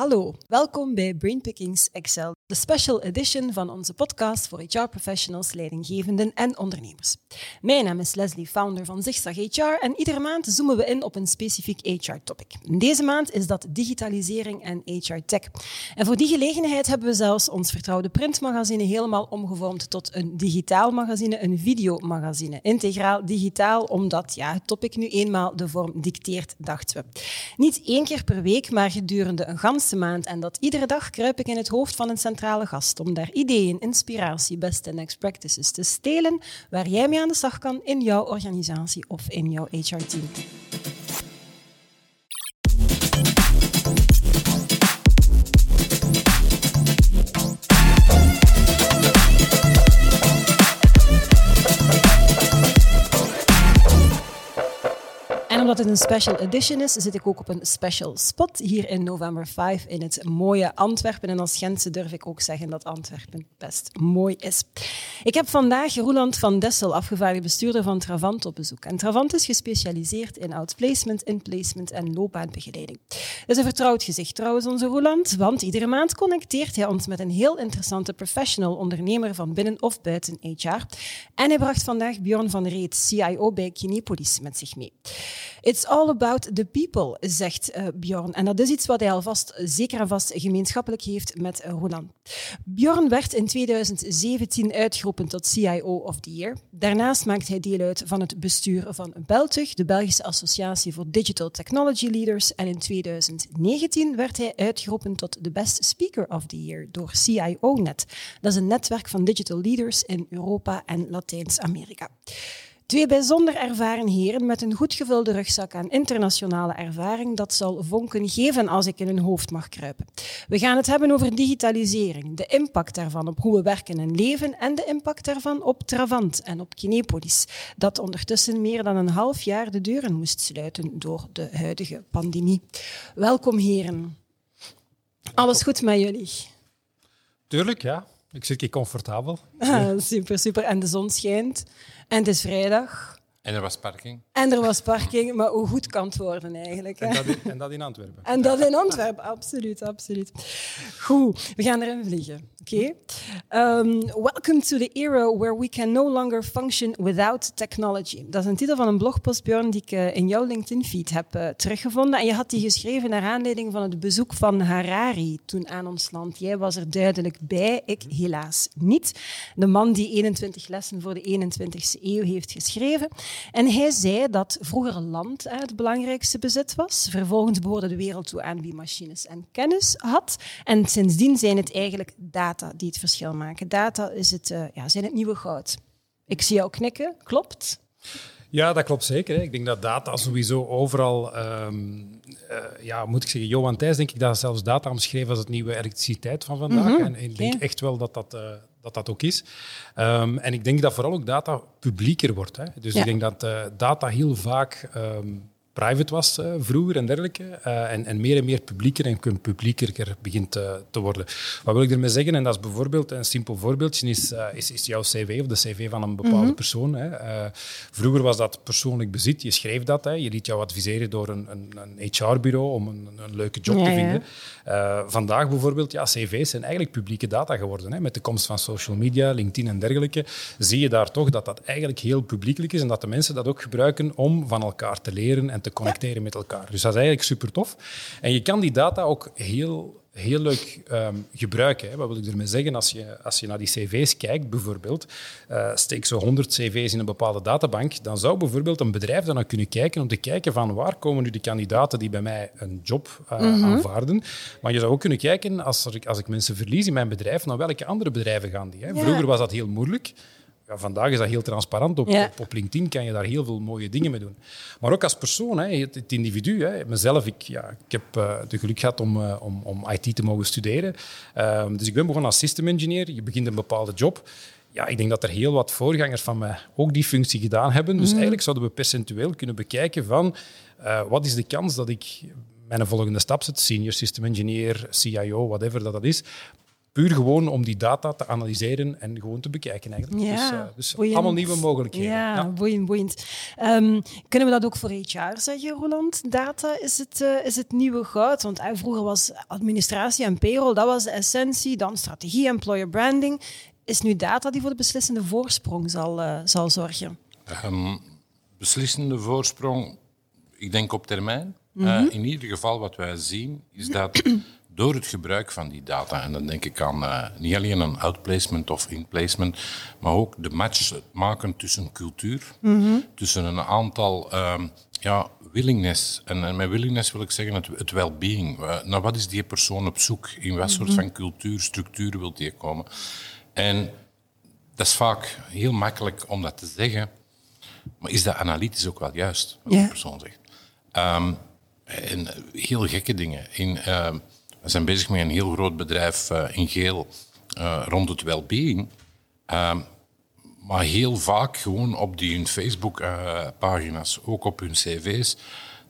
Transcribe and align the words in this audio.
Hallo, 0.00 0.34
welkom 0.46 0.94
bij 0.94 1.14
Brainpickings 1.14 1.90
Excel, 1.90 2.34
de 2.46 2.54
special 2.54 3.02
edition 3.02 3.52
van 3.52 3.70
onze 3.70 3.94
podcast 3.94 4.48
voor 4.48 4.62
HR-professionals, 4.68 5.52
leidinggevenden 5.52 6.32
en 6.34 6.58
ondernemers. 6.58 7.16
Mijn 7.60 7.84
naam 7.84 8.00
is 8.00 8.14
Leslie, 8.14 8.46
founder 8.46 8.84
van 8.84 9.02
Zigzag 9.02 9.34
HR 9.34 9.78
en 9.80 9.94
iedere 9.96 10.18
maand 10.18 10.46
zoomen 10.46 10.76
we 10.76 10.84
in 10.84 11.02
op 11.02 11.16
een 11.16 11.26
specifiek 11.26 11.80
HR-topic. 11.86 12.78
Deze 12.78 13.02
maand 13.02 13.32
is 13.32 13.46
dat 13.46 13.66
digitalisering 13.68 14.62
en 14.62 14.82
HR-tech. 14.84 15.50
En 15.94 16.06
voor 16.06 16.16
die 16.16 16.28
gelegenheid 16.28 16.86
hebben 16.86 17.08
we 17.08 17.14
zelfs 17.14 17.48
ons 17.48 17.70
vertrouwde 17.70 18.08
printmagazine 18.08 18.82
helemaal 18.82 19.26
omgevormd 19.30 19.90
tot 19.90 20.14
een 20.14 20.36
digitaal 20.36 20.90
magazine, 20.90 21.42
een 21.42 21.58
videomagazine. 21.58 22.58
Integraal 22.62 23.24
digitaal, 23.24 23.82
omdat 23.82 24.34
ja, 24.34 24.52
het 24.52 24.66
topic 24.66 24.96
nu 24.96 25.08
eenmaal 25.08 25.56
de 25.56 25.68
vorm 25.68 25.92
dicteert, 26.00 26.54
dachten 26.58 26.96
we. 26.96 27.20
Niet 27.56 27.82
één 27.84 28.04
keer 28.04 28.24
per 28.24 28.42
week, 28.42 28.70
maar 28.70 28.90
gedurende 28.90 29.46
een 29.46 29.58
maand. 29.96 30.26
En 30.26 30.40
dat 30.40 30.56
iedere 30.60 30.86
dag 30.86 31.10
kruip 31.10 31.38
ik 31.38 31.46
in 31.46 31.56
het 31.56 31.68
hoofd 31.68 31.96
van 31.96 32.08
een 32.08 32.18
centrale 32.18 32.66
gast 32.66 33.00
om 33.00 33.14
daar 33.14 33.30
ideeën, 33.32 33.78
inspiratie, 33.78 34.58
best 34.58 34.86
en 34.86 34.94
next 34.94 35.18
practices 35.18 35.70
te 35.70 35.82
stelen 35.82 36.40
waar 36.70 36.88
jij 36.88 37.08
mee 37.08 37.20
aan 37.20 37.28
de 37.28 37.34
slag 37.34 37.58
kan 37.58 37.80
in 37.84 38.00
jouw 38.00 38.24
organisatie 38.24 39.04
of 39.08 39.28
in 39.28 39.50
jouw 39.50 39.66
HR-team. 39.70 40.28
Omdat 55.70 55.84
het 55.84 55.98
een 55.98 56.06
special 56.06 56.36
edition 56.36 56.80
is, 56.80 56.92
zit 56.92 57.14
ik 57.14 57.26
ook 57.26 57.40
op 57.40 57.48
een 57.48 57.60
special 57.62 58.16
spot 58.16 58.58
hier 58.58 58.88
in 58.88 59.02
November 59.02 59.46
5 59.46 59.84
in 59.84 60.02
het 60.02 60.24
mooie 60.24 60.74
Antwerpen. 60.74 61.28
En 61.28 61.40
als 61.40 61.56
Gentse 61.56 61.90
durf 61.90 62.12
ik 62.12 62.26
ook 62.26 62.40
zeggen 62.40 62.70
dat 62.70 62.84
Antwerpen 62.84 63.46
best 63.58 63.90
mooi 64.00 64.34
is. 64.38 64.62
Ik 65.22 65.34
heb 65.34 65.48
vandaag 65.48 65.94
Roeland 65.94 66.38
van 66.38 66.58
Dessel, 66.58 66.94
afgevaardigd 66.94 67.42
bestuurder 67.42 67.82
van 67.82 67.98
Travant, 67.98 68.46
op 68.46 68.54
bezoek. 68.54 68.84
En 68.84 68.96
Travant 68.96 69.34
is 69.34 69.44
gespecialiseerd 69.44 70.36
in 70.36 70.52
outplacement, 70.52 71.22
inplacement 71.22 71.90
en 71.90 72.12
loopbaanbegeleiding. 72.12 72.98
Dat 73.08 73.18
is 73.46 73.56
een 73.56 73.64
vertrouwd 73.64 74.02
gezicht 74.02 74.34
trouwens, 74.34 74.66
onze 74.66 74.86
Roeland, 74.86 75.34
want 75.36 75.62
iedere 75.62 75.86
maand 75.86 76.14
connecteert 76.14 76.76
hij 76.76 76.86
ons 76.86 77.06
met 77.06 77.20
een 77.20 77.30
heel 77.30 77.58
interessante 77.58 78.12
professional 78.12 78.74
ondernemer 78.74 79.34
van 79.34 79.54
binnen 79.54 79.82
of 79.82 80.00
buiten 80.00 80.38
HR. 80.40 80.84
En 81.34 81.48
hij 81.48 81.58
bracht 81.58 81.82
vandaag 81.82 82.20
Bjorn 82.20 82.50
van 82.50 82.66
Reet, 82.66 82.94
CIO 82.96 83.52
bij 83.52 83.70
Kinepolis, 83.70 84.40
met 84.40 84.58
zich 84.58 84.76
mee. 84.76 84.92
It's 85.60 85.86
all 85.86 86.08
about 86.08 86.54
the 86.54 86.64
people, 86.64 87.16
zegt 87.20 87.76
uh, 87.76 87.86
Bjorn. 87.94 88.32
En 88.32 88.44
dat 88.44 88.60
is 88.60 88.68
iets 88.68 88.86
wat 88.86 89.00
hij 89.00 89.12
alvast 89.12 89.52
zeker 89.56 90.00
en 90.00 90.08
vast 90.08 90.32
gemeenschappelijk 90.34 91.02
heeft 91.02 91.40
met 91.40 91.62
uh, 91.66 91.70
Roland. 91.70 92.12
Bjorn 92.64 93.08
werd 93.08 93.32
in 93.32 93.46
2017 93.46 94.72
uitgeroepen 94.72 95.28
tot 95.28 95.46
CIO 95.46 95.96
of 95.96 96.20
the 96.20 96.34
Year. 96.34 96.56
Daarnaast 96.70 97.26
maakt 97.26 97.48
hij 97.48 97.60
deel 97.60 97.80
uit 97.80 98.02
van 98.06 98.20
het 98.20 98.40
bestuur 98.40 98.86
van 98.88 99.14
Beltug, 99.26 99.74
de 99.74 99.84
Belgische 99.84 100.24
Associatie 100.24 100.94
voor 100.94 101.04
Digital 101.08 101.50
Technology 101.50 102.06
Leaders. 102.06 102.54
En 102.54 102.66
in 102.66 102.78
2019 102.78 104.16
werd 104.16 104.36
hij 104.36 104.52
uitgeroepen 104.56 105.16
tot 105.16 105.44
de 105.44 105.50
Best 105.50 105.84
Speaker 105.84 106.28
of 106.28 106.46
the 106.46 106.64
Year 106.64 106.86
door 106.90 107.10
CIO-net. 107.12 108.06
Dat 108.40 108.52
is 108.52 108.58
een 108.58 108.66
netwerk 108.66 109.08
van 109.08 109.24
digital 109.24 109.60
leaders 109.60 110.02
in 110.02 110.26
Europa 110.30 110.82
en 110.86 111.10
Latijns-Amerika. 111.10 112.08
Twee 112.90 113.06
bijzonder 113.06 113.56
ervaren 113.56 114.08
heren 114.08 114.46
met 114.46 114.62
een 114.62 114.74
goed 114.74 114.94
gevulde 114.94 115.32
rugzak 115.32 115.74
aan 115.74 115.90
internationale 115.90 116.72
ervaring. 116.72 117.36
Dat 117.36 117.54
zal 117.54 117.82
vonken 117.82 118.28
geven 118.28 118.68
als 118.68 118.86
ik 118.86 118.98
in 118.98 119.06
hun 119.06 119.18
hoofd 119.18 119.50
mag 119.50 119.68
kruipen. 119.68 120.06
We 120.48 120.58
gaan 120.58 120.76
het 120.76 120.86
hebben 120.86 121.10
over 121.10 121.34
digitalisering, 121.34 122.36
de 122.36 122.46
impact 122.46 122.94
daarvan 122.94 123.28
op 123.28 123.38
hoe 123.38 123.56
we 123.56 123.62
werken 123.62 123.98
en 123.98 124.14
leven 124.14 124.58
en 124.58 124.74
de 124.74 124.84
impact 124.84 125.24
daarvan 125.24 125.62
op 125.62 125.82
Travant 125.82 126.42
en 126.42 126.60
op 126.60 126.74
Kinepolis, 126.74 127.46
dat 127.76 127.98
ondertussen 127.98 128.60
meer 128.60 128.82
dan 128.82 128.96
een 128.96 129.08
half 129.08 129.42
jaar 129.42 129.70
de 129.70 129.80
deuren 129.80 130.14
moest 130.14 130.40
sluiten 130.40 130.98
door 130.98 131.26
de 131.32 131.48
huidige 131.52 132.02
pandemie. 132.10 132.60
Welkom 133.14 133.58
heren. 133.58 134.16
Alles 135.34 135.62
goed 135.62 135.82
met 135.82 136.00
jullie? 136.00 136.30
Tuurlijk, 137.46 137.82
ja. 137.82 138.06
Ik 138.32 138.44
zit 138.44 138.60
hier 138.60 138.70
comfortabel. 138.70 139.38
Ah, 139.58 139.98
super, 139.98 140.38
super. 140.38 140.62
En 140.62 140.78
de 140.78 140.86
zon 140.86 141.10
schijnt. 141.10 141.64
En 142.10 142.18
het 142.18 142.28
is 142.28 142.40
vrijdag. 142.40 143.18
En 143.42 143.54
er 143.54 143.60
was 143.60 143.76
parking. 143.76 144.20
En 144.32 144.52
er 144.52 144.60
was 144.60 144.80
parking, 144.80 145.34
maar 145.34 145.48
hoe 145.48 145.66
goed 145.66 145.86
kan 145.86 146.04
het 146.04 146.16
worden 146.16 146.54
eigenlijk? 146.54 147.00
En 147.00 147.14
dat, 147.14 147.24
in, 147.24 147.38
en 147.50 147.58
dat 147.58 147.70
in 147.70 147.82
Antwerpen. 147.82 148.24
En 148.24 148.42
dat 148.42 148.60
in 148.60 148.74
Antwerpen, 148.74 149.24
absoluut, 149.24 149.82
absoluut. 149.82 150.32
Goed, 151.00 151.52
we 151.56 151.62
gaan 151.62 151.82
erin 151.82 152.04
vliegen. 152.04 152.50
Oké. 152.60 152.92
Um, 153.48 154.00
welcome 154.00 154.60
to 154.60 154.78
the 154.78 154.90
era 154.92 155.36
where 155.36 155.58
we 155.58 155.68
can 155.68 155.92
no 155.92 156.12
longer 156.12 156.42
function 156.42 156.94
without 156.98 157.56
technology. 157.56 158.24
Dat 158.26 158.42
is 158.42 158.48
een 158.48 158.56
titel 158.56 158.76
van 158.76 158.88
een 158.88 158.98
blogpost, 158.98 159.44
Björn, 159.44 159.70
die 159.70 159.82
ik 159.82 159.92
uh, 159.92 160.16
in 160.16 160.28
jouw 160.28 160.44
LinkedIn-feed 160.44 161.10
heb 161.10 161.36
uh, 161.36 161.48
teruggevonden. 161.48 162.20
En 162.20 162.26
je 162.26 162.34
had 162.34 162.50
die 162.50 162.60
geschreven 162.60 163.10
naar 163.10 163.22
aanleiding 163.22 163.72
van 163.72 163.82
het 163.82 164.00
bezoek 164.00 164.32
van 164.32 164.60
Harari 164.60 165.38
toen 165.44 165.68
aan 165.68 165.86
ons 165.86 166.10
land. 166.10 166.38
Jij 166.38 166.58
was 166.58 166.76
er 166.76 166.90
duidelijk 166.90 167.38
bij, 167.40 167.82
ik 167.84 168.02
helaas 168.08 168.68
niet. 168.74 169.20
De 169.54 169.66
man 169.66 169.92
die 169.92 170.10
21 170.10 170.68
lessen 170.68 171.00
voor 171.00 171.14
de 171.14 171.40
21ste 171.40 172.02
eeuw 172.02 172.22
heeft 172.22 172.52
geschreven. 172.52 173.08
En 173.52 173.70
hij 173.70 173.90
zei 173.90 174.26
dat 174.30 174.58
vroeger 174.60 175.00
land 175.00 175.46
uh, 175.46 175.52
het 175.58 175.76
belangrijkste 175.76 176.38
bezit 176.38 176.74
was. 176.74 177.08
Vervolgens 177.10 177.58
behoorde 177.58 177.88
de 177.88 177.96
wereld 177.96 178.26
toe 178.26 178.42
aan 178.42 178.62
wie 178.62 178.74
machines 178.74 179.26
en 179.26 179.46
kennis 179.52 179.94
had. 179.96 180.36
En 180.64 180.86
sindsdien 180.86 181.36
zijn 181.36 181.56
het 181.56 181.74
eigenlijk 181.74 182.12
data 182.50 182.72
die 182.76 182.88
het 182.88 182.98
verschil 182.98 183.34
maken. 183.34 183.68
Data 183.68 184.10
is 184.10 184.30
het, 184.30 184.50
uh, 184.50 184.64
ja, 184.74 184.88
zijn 184.88 185.04
het 185.04 185.12
nieuwe 185.12 185.34
goud. 185.34 185.76
Ik 186.26 186.42
zie 186.42 186.56
jou 186.56 186.70
knikken, 186.70 187.14
klopt? 187.22 187.80
Ja, 188.50 188.72
dat 188.72 188.84
klopt 188.84 189.04
zeker. 189.04 189.36
Hè. 189.36 189.42
Ik 189.42 189.52
denk 189.52 189.66
dat 189.66 189.82
data 189.82 190.16
sowieso 190.16 190.66
overal, 190.66 191.36
um, 191.38 192.20
uh, 192.50 192.56
ja, 192.80 193.06
moet 193.06 193.22
ik 193.22 193.28
zeggen, 193.28 193.50
Johan 193.50 193.76
Thijs 193.76 193.96
denk 193.96 194.10
ik 194.10 194.18
dat 194.18 194.38
zelfs 194.38 194.62
data 194.62 194.90
omschreven 194.90 195.28
als 195.28 195.38
het 195.38 195.48
nieuwe 195.48 195.76
elektriciteit 195.76 196.44
van 196.44 196.58
vandaag. 196.58 196.88
Mm 196.88 196.96
-hmm. 196.96 197.14
En 197.14 197.22
ik 197.22 197.36
denk 197.36 197.62
echt 197.62 197.80
wel 197.80 197.96
dat 197.96 198.14
dat, 198.14 198.34
uh, 198.34 198.40
dat, 198.80 198.94
dat 198.94 199.10
ook 199.10 199.22
is. 199.22 199.44
Um, 199.96 200.38
en 200.38 200.52
ik 200.52 200.64
denk 200.64 200.80
dat 200.80 200.94
vooral 200.94 201.12
ook 201.12 201.26
data 201.26 201.60
publieker 201.78 202.34
wordt. 202.34 202.56
Hè. 202.56 202.64
Dus 202.80 202.94
ja. 202.94 203.00
ik 203.00 203.06
denk 203.06 203.20
dat 203.20 203.46
data 203.76 204.06
heel 204.06 204.36
vaak 204.36 204.88
um, 204.96 205.49
private 205.80 206.14
was 206.14 206.38
uh, 206.38 206.52
vroeger 206.58 206.96
en 206.96 207.06
dergelijke. 207.06 207.42
Uh, 207.66 207.92
en, 207.92 208.06
en, 208.06 208.20
meer 208.20 208.36
en 208.36 208.44
meer 208.44 208.60
publieker 208.60 209.06
en 209.06 209.40
publieker 209.40 210.16
begint 210.22 210.56
uh, 210.56 210.72
te 210.90 211.00
worden. 211.00 211.24
Wat 211.64 211.74
wil 211.74 211.82
ik 211.82 211.90
ermee 211.90 212.08
zeggen? 212.08 212.34
En 212.34 212.44
dat 212.44 212.54
is 212.54 212.60
bijvoorbeeld 212.60 213.10
een 213.10 213.24
simpel 213.24 213.56
voorbeeldje, 213.56 214.08
is, 214.08 214.32
is, 214.54 214.70
is, 214.70 214.86
jouw 214.86 215.00
cv 215.00 215.38
of 215.40 215.46
de 215.46 215.54
cv 215.54 215.90
van 215.90 216.02
een 216.02 216.16
bepaalde 216.16 216.36
mm 216.36 216.44
-hmm. 216.44 216.54
persoon. 216.54 216.94
Hè. 216.94 217.08
vroeger 217.90 218.22
was 218.22 218.36
dat 218.36 218.60
persoonlijk 218.62 219.10
bezit, 219.10 219.42
je 219.42 219.50
schreef 219.50 219.82
dat, 219.82 220.04
hè. 220.04 220.10
je 220.10 220.30
liet 220.30 220.46
jou 220.46 220.60
adviseren 220.60 221.10
door 221.10 221.28
een, 221.28 221.46
een, 221.50 221.72
een 221.98 222.08
HR-bureau 222.10 222.72
om 222.72 222.88
een, 222.88 223.08
een, 223.24 223.36
leuke 223.36 223.60
job 223.60 223.76
ja, 223.76 223.84
te 223.84 223.90
vinden. 223.90 224.22
Ja. 224.64 225.04
vandaag 225.08 225.48
bijvoorbeeld, 225.48 225.92
ja, 225.92 226.02
cv's 226.02 226.50
zijn 226.50 226.62
eigenlijk 226.62 226.92
publieke 226.92 227.26
data 227.26 227.56
geworden. 227.56 227.92
Hè. 227.92 228.00
Met 228.00 228.14
de 228.14 228.20
komst 228.20 228.46
van 228.46 228.58
social 228.58 228.96
media, 228.96 229.32
LinkedIn 229.32 229.68
en 229.68 229.78
dergelijke, 229.78 230.24
zie 230.58 230.80
je 230.80 230.88
daar 230.88 231.10
toch 231.10 231.30
dat 231.30 231.44
dat 231.44 231.60
eigenlijk 231.60 231.98
heel 231.98 232.20
publiekelijk 232.20 232.72
is 232.72 232.80
en 232.80 232.88
dat 232.88 233.00
de 233.00 233.06
mensen 233.06 233.34
dat 233.34 233.48
ook 233.48 233.62
gebruiken 233.62 234.16
om 234.16 234.48
van 234.48 234.62
elkaar 234.62 235.00
te 235.00 235.12
leren 235.12 235.50
en 235.50 235.60
te 235.60 235.69
connecteren 235.72 236.16
ja. 236.16 236.22
met 236.22 236.34
elkaar. 236.34 236.70
Dus 236.70 236.82
dat 236.82 236.92
is 236.92 236.98
eigenlijk 236.98 237.26
super 237.26 237.52
tof. 237.52 237.76
En 238.20 238.32
je 238.32 238.42
kan 238.42 238.60
die 238.60 238.70
data 238.70 239.02
ook 239.02 239.30
heel, 239.34 240.00
heel 240.12 240.38
leuk 240.38 240.80
um, 240.92 241.26
gebruiken. 241.34 241.90
Hè. 241.90 241.96
Wat 241.96 242.08
wil 242.08 242.16
ik 242.16 242.26
ermee 242.26 242.46
zeggen? 242.46 242.74
Als 242.74 242.90
je, 242.90 243.22
als 243.22 243.40
je 243.40 243.46
naar 243.46 243.58
die 243.58 243.66
cv's 243.66 244.16
kijkt, 244.16 244.50
bijvoorbeeld, 244.50 245.06
uh, 245.50 245.70
steek 245.74 246.04
zo 246.04 246.18
100 246.18 246.48
cv's 246.48 246.92
in 246.92 246.98
een 246.98 247.04
bepaalde 247.04 247.42
databank, 247.42 248.04
dan 248.04 248.18
zou 248.18 248.36
bijvoorbeeld 248.36 248.80
een 248.80 248.90
bedrijf 248.90 249.24
dan 249.24 249.46
kunnen 249.46 249.68
kijken 249.68 250.02
om 250.02 250.08
te 250.08 250.16
kijken 250.16 250.52
van 250.52 250.74
waar 250.74 250.94
komen 250.94 251.22
nu 251.22 251.30
de 251.30 251.40
kandidaten 251.40 251.98
die 251.98 252.10
bij 252.10 252.22
mij 252.22 252.50
een 252.56 252.80
job 252.82 253.08
uh, 253.32 253.40
mm 253.40 253.54
-hmm. 253.54 253.64
aanvaarden. 253.64 254.22
Maar 254.60 254.72
je 254.72 254.78
zou 254.78 254.92
ook 254.92 255.00
kunnen 255.00 255.18
kijken, 255.18 255.60
als, 255.60 255.84
er, 255.84 256.00
als 256.04 256.18
ik 256.18 256.28
mensen 256.28 256.56
verlies 256.56 256.86
in 256.86 256.92
mijn 256.92 257.08
bedrijf, 257.08 257.46
naar 257.46 257.56
welke 257.56 257.86
andere 257.86 258.10
bedrijven 258.10 258.50
gaan 258.50 258.70
die. 258.70 258.84
Hè. 258.84 258.94
Vroeger 258.94 259.26
was 259.26 259.38
dat 259.38 259.50
heel 259.50 259.66
moeilijk. 259.66 260.12
Ja, 260.70 260.76
vandaag 260.76 261.10
is 261.10 261.18
dat 261.18 261.28
heel 261.28 261.42
transparant. 261.42 261.98
Op, 261.98 262.08
ja. 262.08 262.24
op, 262.24 262.40
op, 262.40 262.52
LinkedIn 262.52 262.88
kan 262.88 263.04
je 263.04 263.12
daar 263.12 263.24
heel 263.24 263.44
veel 263.44 263.60
mooie 263.60 263.88
dingen 263.88 264.10
mee 264.10 264.20
doen. 264.20 264.36
Maar 264.80 264.92
ook 264.92 265.02
als 265.02 265.16
persoon, 265.16 265.58
hè, 265.58 265.76
het, 265.76 265.94
het, 265.94 266.12
individu. 266.12 266.64
Hè, 266.64 266.84
mezelf, 266.84 267.26
ik, 267.26 267.42
ja, 267.42 267.68
ik 267.68 267.92
heb 267.92 268.02
uh, 268.16 268.38
de 268.48 268.58
geluk 268.58 268.80
gehad 268.80 269.00
om, 269.00 269.16
uh, 269.16 269.36
om, 269.40 269.60
om 269.64 269.90
IT 269.90 270.16
te 270.16 270.22
mogen 270.22 270.46
studeren. 270.46 270.94
Uh, 271.36 271.66
dus 271.76 271.86
ik 271.86 271.94
ben 271.94 272.06
begonnen 272.06 272.30
als 272.30 272.38
system 272.38 272.68
engineer. 272.68 273.10
Je 273.10 273.22
begint 273.22 273.46
een 273.46 273.54
bepaalde 273.54 273.92
job. 273.92 274.28
Ja, 274.70 274.86
ik 274.86 274.96
denk 274.96 275.10
dat 275.10 275.22
er 275.22 275.28
heel 275.28 275.52
wat 275.52 275.70
voorgangers 275.70 276.22
van 276.22 276.38
mij 276.38 276.58
ook 276.76 276.92
die 276.92 277.04
functie 277.04 277.40
gedaan 277.40 277.72
hebben. 277.72 277.96
Dus 277.96 278.08
mm. 278.08 278.12
eigenlijk 278.12 278.42
zouden 278.42 278.64
we 278.64 278.70
percentueel 278.70 279.34
kunnen 279.34 279.56
bekijken 279.56 280.04
van 280.04 280.34
wat 281.08 281.26
is 281.26 281.34
de 281.34 281.42
kans 281.42 281.74
dat 281.74 281.88
ik 281.88 282.20
mijn 282.68 282.86
volgende 282.86 283.18
stap 283.18 283.42
zet, 283.42 283.58
senior 283.60 283.92
system 283.92 284.24
engineer, 284.24 284.86
CIO, 284.90 285.48
whatever 285.48 285.82
dat, 285.82 285.92
dat 285.92 286.04
is, 286.04 286.22
puur 286.92 287.10
gewoon 287.10 287.48
om 287.48 287.64
die 287.64 287.76
data 287.76 288.12
te 288.12 288.26
analyseren 288.26 289.00
en 289.00 289.20
gewoon 289.20 289.40
te 289.40 289.50
bekijken 289.50 289.92
eigenlijk. 289.92 290.22
Ja, 290.22 290.72
dus, 290.76 290.94
dus 290.96 291.14
allemaal 291.14 291.32
nieuwe 291.32 291.56
mogelijkheden. 291.56 292.10
Ja, 292.10 292.34
ja. 292.34 292.48
boeiend, 292.48 292.86
boeiend. 292.86 293.24
Um, 293.62 294.02
kunnen 294.28 294.48
we 294.48 294.54
dat 294.54 294.64
ook 294.64 294.76
voor 294.76 294.90
HR 294.90 295.38
zeggen, 295.40 295.70
Roland? 295.70 296.32
Data 296.32 296.80
is 296.80 296.98
het, 296.98 297.20
uh, 297.20 297.46
is 297.46 297.56
het 297.56 297.72
nieuwe 297.72 298.04
goud? 298.04 298.42
Want 298.42 298.58
uh, 298.58 298.66
vroeger 298.72 299.02
was 299.02 299.32
administratie 299.46 300.24
en 300.24 300.38
payroll, 300.38 300.74
dat 300.74 300.86
was 300.86 301.04
de 301.04 301.10
essentie. 301.10 301.76
Dan 301.76 301.96
strategie, 301.96 302.46
employer 302.46 302.88
branding. 302.88 303.40
Is 303.84 304.00
nu 304.00 304.16
data 304.16 304.50
die 304.50 304.60
voor 304.60 304.70
de 304.70 304.76
beslissende 304.76 305.24
voorsprong 305.24 305.90
zal, 305.90 306.20
uh, 306.20 306.40
zal 306.44 306.70
zorgen? 306.70 307.18
Um, 307.64 308.00
beslissende 308.58 309.18
voorsprong, 309.18 309.98
ik 310.56 310.72
denk 310.72 310.92
op 310.92 311.06
termijn. 311.06 311.56
Mm 311.72 311.86
-hmm. 311.86 312.08
in 312.08 312.24
ieder 312.24 312.48
geval 312.48 312.78
wat 312.78 312.96
wij 312.96 313.16
zien, 313.16 313.62
is 313.72 313.88
dat 313.88 314.22
door 314.80 314.94
het 314.94 315.06
gebruik 315.06 315.52
van 315.52 315.68
die 315.68 315.82
data, 315.82 316.22
en 316.22 316.32
dan 316.32 316.46
denk 316.46 316.64
ik 316.64 316.80
aan 316.80 317.02
uh, 317.02 317.26
niet 317.38 317.54
alleen 317.54 317.80
een 317.80 317.98
outplacement 317.98 318.70
of 318.70 318.90
inplacement, 318.90 319.58
maar 319.98 320.12
ook 320.12 320.34
de 320.38 320.50
match 320.50 320.92
maken 321.12 321.56
tussen 321.56 321.92
cultuur, 321.92 322.42
mm 322.60 322.80
-hmm. 322.80 323.04
tussen 323.14 323.44
een 323.44 323.60
aantal 323.60 324.34
um, 324.34 324.70
ja, 324.90 325.30
willingness. 325.52 326.22
En, 326.24 326.44
en, 326.44 326.56
met 326.56 326.68
willingness 326.68 327.12
wil 327.12 327.22
ik 327.22 327.30
zeggen 327.30 327.54
het, 327.54 327.66
het 327.66 327.90
well-being. 327.90 328.58
Uh, 328.58 328.82
naar 328.82 329.00
wat 329.00 329.16
is 329.16 329.28
die 329.28 329.42
persoon 329.42 329.86
op 329.86 329.98
zoek? 329.98 330.28
In 330.28 330.56
wat 330.56 330.70
soort 330.70 330.88
mm 330.88 330.94
-hmm. 330.94 331.04
van 331.04 331.12
cultuur, 331.12 331.60
structuur 331.60 332.18
wil 332.18 332.32
die 332.32 332.52
komen? 332.52 332.86
En 333.52 333.90
dat 334.74 334.86
is 334.86 334.94
vaak 334.94 335.38
heel 335.48 335.72
makkelijk 335.72 336.24
om 336.28 336.42
dat 336.42 336.58
te 336.58 336.66
zeggen, 336.66 337.10
maar 337.98 338.10
is 338.10 338.22
dat 338.22 338.34
analytisch 338.34 338.86
ook 338.86 338.98
wel 338.98 339.14
juist, 339.14 339.58
wat 339.62 339.72
yeah. 339.72 339.82
die 339.82 339.92
persoon 339.92 340.20
zegt? 340.20 340.38
Um, 340.92 341.36
en 341.84 342.28
heel 342.52 342.86
gekke 342.86 343.14
dingen. 343.14 343.46
In, 343.52 343.78
uh, 343.86 344.14
we 344.60 344.68
zijn 344.68 344.84
bezig 344.84 345.08
met 345.08 345.20
een 345.20 345.30
heel 345.30 345.52
groot 345.52 345.76
bedrijf 345.76 346.30
uh, 346.30 346.56
in 346.56 346.68
geel 346.68 347.06
uh, 347.58 347.82
rond 347.86 348.08
het 348.08 348.22
well-being. 348.22 348.88
maar 350.66 350.82
heel 350.82 351.16
vaak 351.16 351.56
gewoon 351.56 351.96
op 351.96 352.18
die 352.18 352.36
hun 352.36 352.46
Facebook-pagina's, 352.46 354.20
ook 354.24 354.44
op 354.44 354.60
hun 354.60 354.72
cv's, 354.72 355.36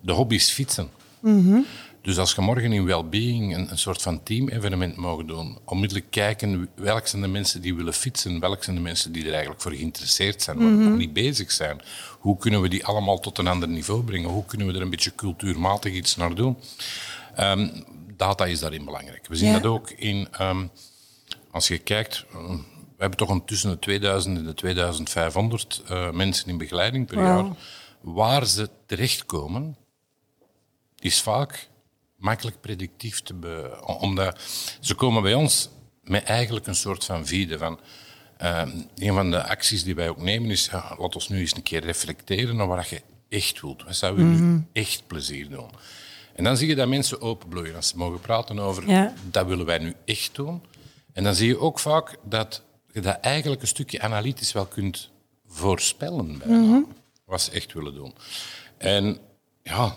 de 0.00 0.12
hobby's 0.12 0.50
fietsen. 0.50 0.90
Mm 1.20 1.44
-hmm. 1.44 1.66
Dus 2.02 2.18
als 2.18 2.32
je 2.32 2.40
morgen 2.40 2.72
in 2.72 2.84
well-being 2.84 3.54
een, 3.54 3.70
een 3.70 3.78
soort 3.78 4.02
van 4.02 4.22
team-evenement 4.22 4.96
mogen 4.96 5.26
doen, 5.26 5.58
onmiddellijk 5.64 6.10
kijken 6.10 6.68
welke 6.74 7.08
zijn 7.08 7.22
de 7.22 7.28
mensen 7.28 7.60
die 7.60 7.74
willen 7.74 7.92
fietsen, 7.92 8.40
welke 8.40 8.64
zijn 8.64 8.76
de 8.76 8.82
mensen 8.82 9.12
die 9.12 9.24
er 9.24 9.30
eigenlijk 9.32 9.62
voor 9.62 9.72
geïnteresseerd 9.72 10.42
zijn, 10.42 10.56
maar 10.56 10.66
mm 10.66 10.78
-hmm. 10.78 10.88
nog 10.88 10.98
niet 10.98 11.12
bezig 11.12 11.50
zijn. 11.50 11.80
Hoe 12.18 12.36
kunnen 12.36 12.60
we 12.60 12.68
die 12.68 12.84
allemaal 12.84 13.20
tot 13.20 13.38
een 13.38 13.46
ander 13.46 13.68
niveau 13.68 14.02
brengen? 14.02 14.30
Hoe 14.30 14.44
kunnen 14.44 14.66
we 14.66 14.72
er 14.72 14.82
een 14.82 14.90
beetje 14.90 15.14
cultuurmatig 15.14 15.92
iets 15.92 16.16
naar 16.16 16.34
doen? 16.34 16.56
Um, 17.40 17.84
data 18.20 18.46
is 18.46 18.60
daarin 18.60 18.84
belangrijk. 18.84 19.26
We 19.26 19.36
zien 19.36 19.48
ja. 19.48 19.58
dat 19.58 19.72
ook 19.72 19.90
in, 19.90 20.28
um, 20.40 20.70
als 21.50 21.68
je 21.68 21.78
kijkt, 21.78 22.24
um, 22.34 22.56
we 22.76 23.06
hebben 23.06 23.18
toch 23.18 23.28
een 23.28 23.44
tussen 23.44 23.70
de 23.70 23.78
2000 23.78 24.36
en 24.36 24.44
de 24.44 24.54
2500 24.54 25.82
uh, 25.90 26.10
mensen 26.10 26.48
in 26.48 26.58
begeleiding 26.58 27.06
per 27.06 27.16
wow. 27.16 27.26
jaar. 27.26 27.56
Waar 28.00 28.46
ze 28.46 28.70
terechtkomen, 28.86 29.76
is 30.98 31.22
vaak 31.22 31.68
makkelijk 32.16 32.60
predictief 32.60 33.20
te 33.20 33.34
be, 33.34 33.78
omdat 34.00 34.40
ze 34.80 34.94
komen 34.94 35.22
bij 35.22 35.34
ons 35.34 35.68
met 36.02 36.24
eigenlijk 36.24 36.66
een 36.66 36.74
soort 36.74 37.04
van 37.04 37.26
vide 37.26 37.58
van 37.58 37.80
uh, 38.42 38.62
een 38.96 39.14
van 39.14 39.30
de 39.30 39.44
acties 39.44 39.84
die 39.84 39.94
wij 39.94 40.08
ook 40.08 40.22
nemen 40.22 40.50
is 40.50 40.68
ja, 40.72 40.94
laat 40.98 41.14
ons 41.14 41.28
nu 41.28 41.38
eens 41.38 41.56
een 41.56 41.62
keer 41.62 41.84
reflecteren 41.84 42.56
naar 42.56 42.66
wat 42.66 42.88
je 42.88 43.02
echt 43.28 43.60
wilt. 43.60 43.82
Wat 43.82 43.96
zou 43.96 44.18
je 44.18 44.24
mm 44.24 44.36
-hmm. 44.36 44.54
nu 44.54 44.64
echt 44.72 45.06
plezier 45.06 45.48
doen? 45.48 45.70
En 46.40 46.46
dan 46.46 46.56
zie 46.56 46.68
je 46.68 46.74
dat 46.74 46.88
mensen 46.88 47.20
openbloeien 47.20 47.76
als 47.76 47.88
ze 47.88 47.96
mogen 47.96 48.20
praten 48.20 48.58
over 48.58 48.88
ja. 48.88 49.14
dat 49.30 49.46
willen 49.46 49.66
wij 49.66 49.78
nu 49.78 49.94
echt 50.04 50.34
doen. 50.34 50.62
En 51.12 51.24
dan 51.24 51.34
zie 51.34 51.48
je 51.48 51.58
ook 51.58 51.78
vaak 51.78 52.16
dat 52.22 52.62
je 52.92 53.00
dat 53.00 53.18
eigenlijk 53.20 53.62
een 53.62 53.68
stukje 53.68 54.00
analytisch 54.00 54.52
wel 54.52 54.66
kunt 54.66 55.10
voorspellen 55.46 56.38
bij 56.38 56.46
mm 56.46 56.70
-hmm. 56.70 56.86
wat 57.24 57.40
ze 57.42 57.50
echt 57.50 57.72
willen 57.72 57.94
doen. 57.94 58.14
En 58.78 59.18
ja, 59.62 59.94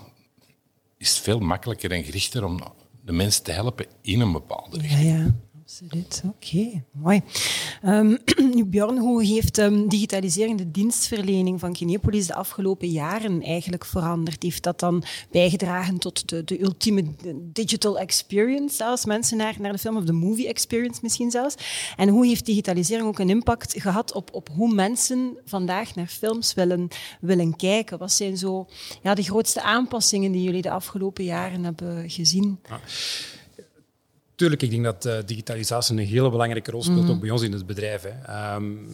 is 0.98 1.10
het 1.10 1.18
veel 1.18 1.38
makkelijker 1.38 1.90
en 1.90 2.04
gerichter 2.04 2.44
om 2.44 2.60
de 3.04 3.12
mensen 3.12 3.42
te 3.42 3.52
helpen 3.52 3.86
in 4.00 4.20
een 4.20 4.32
bepaalde 4.32 4.78
richting. 4.78 5.10
Ja, 5.10 5.16
ja. 5.16 5.34
Absoluut, 5.64 6.22
oké, 6.26 6.84
mooi. 6.90 7.22
Um, 7.84 8.18
Bjorn, 8.70 8.98
hoe 8.98 9.24
heeft 9.24 9.58
um, 9.58 9.88
digitalisering 9.88 10.58
de 10.58 10.70
dienstverlening 10.70 11.60
van 11.60 11.72
Kinepolis 11.72 12.26
de 12.26 12.34
afgelopen 12.34 12.88
jaren 12.88 13.42
eigenlijk 13.42 13.84
veranderd? 13.84 14.42
Heeft 14.42 14.62
dat 14.62 14.80
dan 14.80 15.04
bijgedragen 15.30 15.98
tot 15.98 16.28
de, 16.28 16.44
de 16.44 16.62
ultieme 16.62 17.04
digital 17.52 17.98
experience, 17.98 18.84
als 18.84 19.04
mensen 19.04 19.36
naar, 19.36 19.54
naar 19.58 19.72
de 19.72 19.78
film 19.78 19.96
of 19.96 20.04
de 20.04 20.12
movie 20.12 20.48
experience 20.48 21.00
misschien 21.02 21.30
zelfs? 21.30 21.54
En 21.96 22.08
hoe 22.08 22.26
heeft 22.26 22.46
digitalisering 22.46 23.06
ook 23.06 23.18
een 23.18 23.30
impact 23.30 23.74
gehad 23.80 24.12
op, 24.12 24.34
op 24.34 24.48
hoe 24.48 24.74
mensen 24.74 25.38
vandaag 25.44 25.94
naar 25.94 26.06
films 26.06 26.54
willen, 26.54 26.88
willen 27.20 27.56
kijken? 27.56 27.98
Wat 27.98 28.12
zijn 28.12 28.36
zo 28.36 28.66
ja, 29.02 29.14
de 29.14 29.22
grootste 29.22 29.62
aanpassingen 29.62 30.32
die 30.32 30.42
jullie 30.42 30.62
de 30.62 30.70
afgelopen 30.70 31.24
jaren 31.24 31.64
hebben 31.64 32.10
gezien? 32.10 32.58
Tuurlijk, 34.36 34.62
ik 34.62 34.70
denk 34.70 34.84
dat 34.84 35.06
uh, 35.06 35.14
digitalisatie 35.26 35.96
een 35.96 36.06
hele 36.06 36.30
belangrijke 36.30 36.70
rol 36.70 36.82
speelt, 36.82 36.98
mm 36.98 37.04
-hmm. 37.04 37.14
ook 37.14 37.20
bij 37.20 37.30
ons 37.30 37.42
in 37.42 37.52
het 37.52 37.66
bedrijf. 37.66 38.02
Hè. 38.02 38.54
Um, 38.54 38.86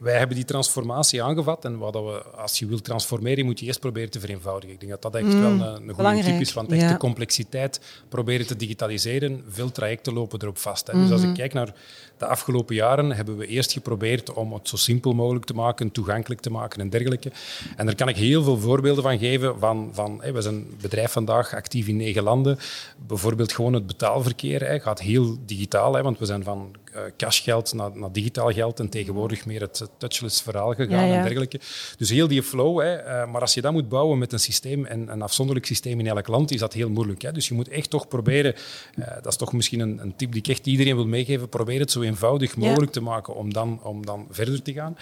wij 0.00 0.18
hebben 0.18 0.36
die 0.36 0.44
transformatie 0.44 1.22
aangevat 1.22 1.64
en 1.64 1.78
wat 1.78 1.94
we, 1.94 2.22
als 2.36 2.58
je 2.58 2.66
wilt 2.66 2.84
transformeren, 2.84 3.44
moet 3.44 3.60
je 3.60 3.66
eerst 3.66 3.80
proberen 3.80 4.10
te 4.10 4.20
vereenvoudigen. 4.20 4.74
Ik 4.74 4.80
denk 4.80 4.92
dat 4.92 5.02
dat 5.02 5.14
echt 5.14 5.34
mm, 5.34 5.40
wel 5.40 5.50
een, 5.50 5.88
een 5.88 5.94
goede 5.94 6.22
tip 6.22 6.40
is, 6.40 6.52
want 6.52 6.72
echt 6.72 6.80
ja. 6.80 6.88
de 6.88 6.96
complexiteit 6.96 7.80
proberen 8.08 8.46
te 8.46 8.56
digitaliseren. 8.56 9.44
Veel 9.48 9.70
trajecten 9.72 10.12
lopen 10.12 10.42
erop 10.42 10.58
vast. 10.58 10.86
Hè. 10.86 10.92
Mm 10.92 11.00
-hmm. 11.00 11.08
Dus 11.08 11.18
als 11.18 11.28
ik 11.28 11.34
kijk 11.34 11.52
naar 11.52 11.74
de 12.18 12.26
afgelopen 12.26 12.74
jaren, 12.74 13.12
hebben 13.12 13.36
we 13.36 13.46
eerst 13.46 13.72
geprobeerd 13.72 14.32
om 14.32 14.52
het 14.52 14.68
zo 14.68 14.76
simpel 14.76 15.12
mogelijk 15.12 15.44
te 15.44 15.54
maken, 15.54 15.90
toegankelijk 15.90 16.40
te 16.40 16.50
maken 16.50 16.80
en 16.80 16.90
dergelijke. 16.90 17.32
En 17.76 17.86
daar 17.86 17.94
kan 17.94 18.08
ik 18.08 18.16
heel 18.16 18.42
veel 18.42 18.58
voorbeelden 18.58 19.02
van 19.02 19.18
geven. 19.18 19.58
Van, 19.58 19.90
van, 19.92 20.18
hey, 20.20 20.32
we 20.32 20.42
zijn 20.42 20.54
een 20.54 20.76
bedrijf 20.80 21.12
vandaag 21.12 21.54
actief 21.54 21.86
in 21.86 21.96
negen 21.96 22.22
landen. 22.22 22.58
Bijvoorbeeld 23.06 23.52
gewoon 23.52 23.72
het 23.72 23.86
betaalverkeer 23.86 24.62
gaat 24.78 25.00
heel 25.00 25.36
digitaal, 25.46 25.94
hè, 25.94 26.02
want 26.02 26.18
we 26.18 26.24
zijn 26.24 26.44
van 26.44 26.70
uh, 26.94 27.00
cashgeld 27.16 27.74
naar, 27.74 27.90
naar, 27.94 28.12
digitaal 28.12 28.52
geld 28.52 28.80
en 28.80 28.88
tegenwoordig 28.88 29.46
meer 29.46 29.60
het 29.60 29.88
touchless 29.98 30.42
verhaal 30.42 30.74
gegaan 30.74 30.98
ja, 30.98 31.04
ja. 31.04 31.16
en 31.16 31.22
dergelijke. 31.22 31.60
Dus 31.96 32.10
heel 32.10 32.28
die 32.28 32.42
flow. 32.42 32.80
Hè, 32.80 32.98
uh, 32.98 33.30
maar 33.30 33.40
als 33.40 33.54
je 33.54 33.60
dat 33.60 33.72
moet 33.72 33.88
bouwen 33.88 34.18
met 34.18 34.32
een 34.32 34.40
systeem 34.40 34.84
en 34.84 35.08
een 35.08 35.22
afzonderlijk 35.22 35.66
systeem 35.66 36.00
in 36.00 36.06
elk 36.06 36.26
land, 36.26 36.50
is 36.50 36.60
dat 36.60 36.72
heel 36.72 36.90
moeilijk. 36.90 37.22
Hè. 37.22 37.32
Dus 37.32 37.48
je 37.48 37.54
moet 37.54 37.68
echt 37.68 37.90
toch 37.90 38.08
proberen, 38.08 38.54
uh, 38.98 39.06
dat 39.14 39.26
is 39.26 39.36
toch 39.36 39.52
misschien 39.52 39.80
een, 39.80 39.98
een, 40.02 40.16
tip 40.16 40.32
die 40.32 40.40
ik 40.40 40.48
echt 40.48 40.66
iedereen 40.66 40.94
wil 40.94 41.06
meegeven, 41.06 41.48
probeer 41.48 41.80
het 41.80 41.90
zo 41.90 42.02
eenvoudig 42.02 42.56
mogelijk 42.56 42.94
ja. 42.94 43.00
te 43.00 43.00
maken 43.00 43.34
om 43.34 43.52
dan, 43.52 43.80
om 43.82 44.06
dan 44.06 44.26
verder 44.30 44.62
te 44.62 44.72
gaan. 44.72 44.96